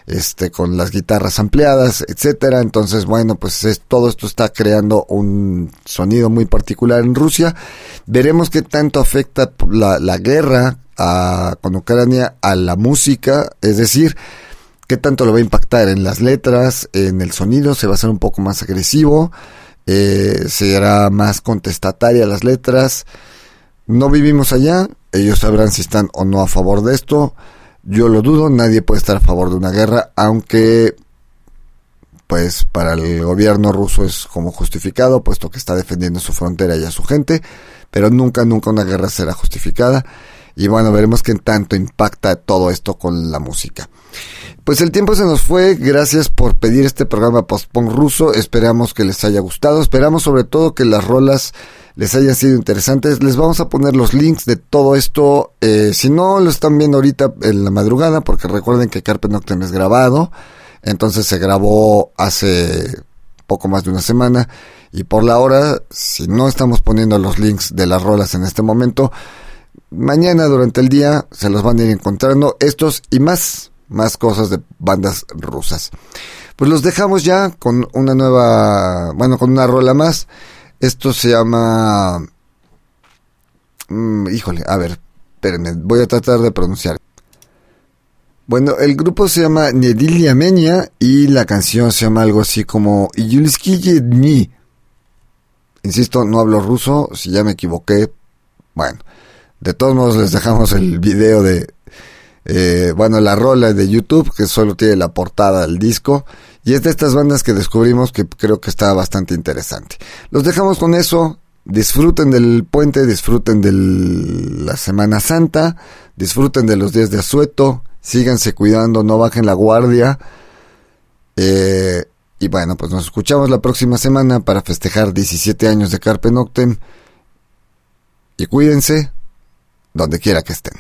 este, 0.07 0.51
con 0.51 0.77
las 0.77 0.91
guitarras 0.91 1.39
ampliadas, 1.39 2.05
etcétera. 2.07 2.61
Entonces, 2.61 3.07
bueno, 3.07 3.37
pues 3.37 3.65
es, 3.65 3.81
todo 3.81 4.09
esto 4.09 4.27
está 4.27 4.51
creando 4.51 5.05
un 5.09 5.71
sonido 5.85 6.31
muy 6.31 6.45
particular 6.45 7.01
en 7.01 7.15
Rusia. 7.15 7.55
Veremos 8.07 8.51
qué 8.51 8.63
tanto 8.63 9.01
afecta 9.01 9.53
la, 9.71 9.99
la 9.99 10.19
guerra 10.19 10.79
a, 10.99 11.57
con 11.61 11.77
Ucrania 11.77 12.37
a 12.41 12.55
la 12.55 12.77
música, 12.77 13.51
es 13.61 13.77
decir, 13.77 14.17
qué 14.87 14.97
tanto 14.97 15.25
lo 15.25 15.33
va 15.33 15.39
a 15.39 15.43
impactar 15.43 15.89
en 15.89 16.05
las 16.05 16.21
letras, 16.21 16.89
en 16.93 17.21
el 17.21 17.33
sonido, 17.33 17.75
se 17.75 17.87
va 17.87 17.95
a 17.95 17.95
hacer 17.95 18.11
un 18.11 18.19
poco 18.19 18.43
más 18.43 18.63
agresivo, 18.63 19.33
eh, 19.87 20.45
será 20.49 21.11
más 21.11 21.41
contestataria 21.41 22.27
las 22.27 22.45
letras. 22.45 23.07
No 23.87 24.09
vivimos 24.11 24.53
allá, 24.53 24.89
ellos 25.13 25.41
sabrán 25.41 25.71
si 25.71 25.83
están 25.83 26.09
o 26.13 26.25
no 26.25 26.41
a 26.41 26.49
favor 26.49 26.83
de 26.83 26.95
esto. 26.95 27.35
Yo 27.87 28.09
lo 28.09 28.23
dudo, 28.23 28.49
nadie 28.49 28.83
puede 28.83 28.99
estar 28.99 29.17
a 29.17 29.21
favor 29.21 29.51
de 29.51 29.57
una 29.57 29.71
guerra, 29.71 30.11
aunque 30.17 30.97
pues 32.27 32.65
para 32.65 32.95
el 32.95 33.23
gobierno 33.23 33.73
ruso 33.73 34.05
es 34.05 34.27
como 34.27 34.51
justificado, 34.51 35.23
puesto 35.23 35.51
que 35.51 35.59
está 35.59 35.77
defendiendo 35.77 36.19
su 36.21 36.33
frontera 36.33 36.77
y 36.77 36.85
a 36.85 36.91
su 36.91 37.03
gente, 37.05 37.43
pero 37.91 38.11
nunca, 38.11 38.45
nunca 38.45 38.71
una 38.71 38.85
guerra 38.85 39.09
será 39.11 39.33
justificada. 39.35 40.05
Y 40.57 40.69
bueno, 40.69 40.93
veremos 40.93 41.23
qué 41.23 41.35
tanto 41.35 41.77
impacta 41.77 42.37
todo 42.37 42.71
esto 42.71 42.95
con 42.95 43.31
la 43.31 43.41
música. 43.41 43.89
Pues 44.63 44.81
el 44.81 44.93
tiempo 44.93 45.15
se 45.15 45.25
nos 45.25 45.43
fue, 45.43 45.75
gracias 45.75 46.29
por 46.29 46.55
pedir 46.57 46.87
este 46.87 47.07
programa 47.07 47.47
Postpon 47.47 47.91
ruso, 47.91 48.33
esperamos 48.33 48.95
que 48.95 49.05
les 49.05 49.23
haya 49.25 49.41
gustado, 49.41 49.83
esperamos 49.83 50.23
sobre 50.23 50.45
todo 50.45 50.75
que 50.75 50.85
las 50.85 51.05
rolas 51.05 51.53
les 51.97 52.15
hayan 52.15 52.35
sido 52.35 52.57
interesantes, 52.57 53.23
les 53.23 53.37
vamos 53.37 53.61
a 53.61 53.69
poner 53.69 53.95
los 53.95 54.15
links 54.15 54.45
de 54.45 54.57
todo 54.57 54.97
esto, 54.97 55.53
eh, 55.61 55.93
si 55.95 56.11
no 56.11 56.41
lo 56.41 56.51
están 56.51 56.77
viendo 56.77 56.99
ahorita 56.99 57.35
en 57.43 57.65
la 57.65 57.71
madrugada, 57.71 58.21
porque 58.21 58.49
recuerden 58.49 58.89
que 58.89 59.03
Carpe 59.03 59.29
Noctem 59.29 59.63
es 59.63 59.71
grabado, 59.71 60.33
entonces 60.83 61.27
se 61.27 61.39
grabó 61.39 62.13
hace 62.17 62.99
poco 63.47 63.69
más 63.69 63.85
de 63.85 63.91
una 63.91 64.01
semana, 64.01 64.49
y 64.93 65.05
por 65.05 65.25
la 65.25 65.39
hora, 65.39 65.83
si 65.91 66.27
no 66.27 66.49
estamos 66.49 66.81
poniendo 66.81 67.19
los 67.19 67.39
links 67.39 67.75
de 67.75 67.87
las 67.87 68.03
rolas 68.03 68.35
en 68.35 68.45
este 68.45 68.63
momento, 68.63 69.13
mañana 69.91 70.45
durante 70.45 70.81
el 70.81 70.89
día 70.89 71.27
se 71.31 71.51
los 71.51 71.63
van 71.63 71.79
a 71.79 71.85
ir 71.85 71.91
encontrando 71.91 72.57
estos 72.61 73.03
y 73.11 73.21
más 73.21 73.71
más 73.89 74.17
cosas 74.17 74.51
de 74.51 74.61
bandas 74.79 75.25
rusas. 75.31 75.91
Pues 76.57 76.71
los 76.71 76.83
dejamos 76.83 77.25
ya 77.25 77.51
con 77.51 77.89
una 77.93 78.15
nueva, 78.15 79.13
bueno, 79.13 79.39
con 79.39 79.51
una 79.51 79.67
rola 79.67 79.95
más. 79.95 80.29
Esto 80.81 81.13
se 81.13 81.31
llama... 81.31 82.27
Mm, 83.89 84.29
híjole, 84.29 84.63
a 84.67 84.77
ver, 84.77 84.99
espérenme, 85.35 85.73
voy 85.75 86.01
a 86.01 86.07
tratar 86.07 86.41
de 86.41 86.51
pronunciar. 86.51 86.99
Bueno, 88.47 88.77
el 88.79 88.95
grupo 88.95 89.27
se 89.27 89.43
llama 89.43 89.71
Nedilia 89.73 90.35
Menia 90.35 90.91
y 90.99 91.29
la 91.29 91.47
canción 91.47 91.93
se 91.93 92.05
llama 92.05 92.23
algo 92.23 92.43
así 92.43 92.65
como 92.65 93.09
Yulskije 93.17 94.01
Dni. 94.01 94.51
Insisto, 95.83 96.25
no 96.25 96.41
hablo 96.41 96.61
ruso, 96.61 97.09
si 97.15 97.31
ya 97.31 97.45
me 97.45 97.53
equivoqué, 97.53 98.11
bueno, 98.75 98.99
de 99.61 99.73
todos 99.75 99.95
modos 99.95 100.17
les 100.17 100.33
dejamos 100.33 100.73
el 100.73 100.99
video 100.99 101.43
de, 101.43 101.75
eh, 102.45 102.93
bueno, 102.95 103.21
la 103.21 103.35
rola 103.35 103.73
de 103.73 103.89
YouTube, 103.89 104.31
que 104.35 104.47
solo 104.47 104.75
tiene 104.75 104.97
la 104.97 105.15
portada 105.15 105.63
del 105.63 105.79
disco. 105.79 106.27
Y 106.65 106.73
es 106.73 106.83
de 106.83 106.91
estas 106.91 107.15
bandas 107.15 107.43
que 107.43 107.53
descubrimos 107.53 108.11
que 108.11 108.27
creo 108.27 108.61
que 108.61 108.71
está 108.71 108.93
bastante 108.95 109.35
interesante. 109.35 109.97
Los 110.31 110.45
dejamos 110.45 110.79
con 110.79 110.95
eso. 110.95 111.39
Disfruten 111.67 112.31
del 112.31 112.67
puente, 112.71 113.07
disfruten 113.07 113.61
de 113.63 113.73
la 113.73 114.77
Semana 114.77 115.19
Santa, 115.21 115.77
disfruten 116.15 116.67
de 116.67 116.77
los 116.77 116.93
días 116.93 117.11
de 117.11 117.19
asueto, 117.19 117.83
síganse 118.03 118.53
cuidando, 118.53 119.03
no 119.03 119.17
bajen 119.17 119.47
la 119.47 119.55
guardia. 119.55 120.19
Eh, 121.37 122.05
y 122.39 122.49
bueno, 122.49 122.77
pues 122.77 122.93
nos 122.93 123.05
escuchamos 123.05 123.49
la 123.49 123.61
próxima 123.61 123.97
semana 123.97 124.41
para 124.41 124.61
festejar 124.61 125.15
17 125.15 125.69
años 125.69 125.91
de 125.91 126.01
Carpe 126.01 126.31
Noctem. 126.31 126.77
Y 128.37 128.47
cuídense 128.47 129.11
donde 129.95 130.19
quiera 130.19 130.43
que 130.43 130.53
estén. 130.53 130.75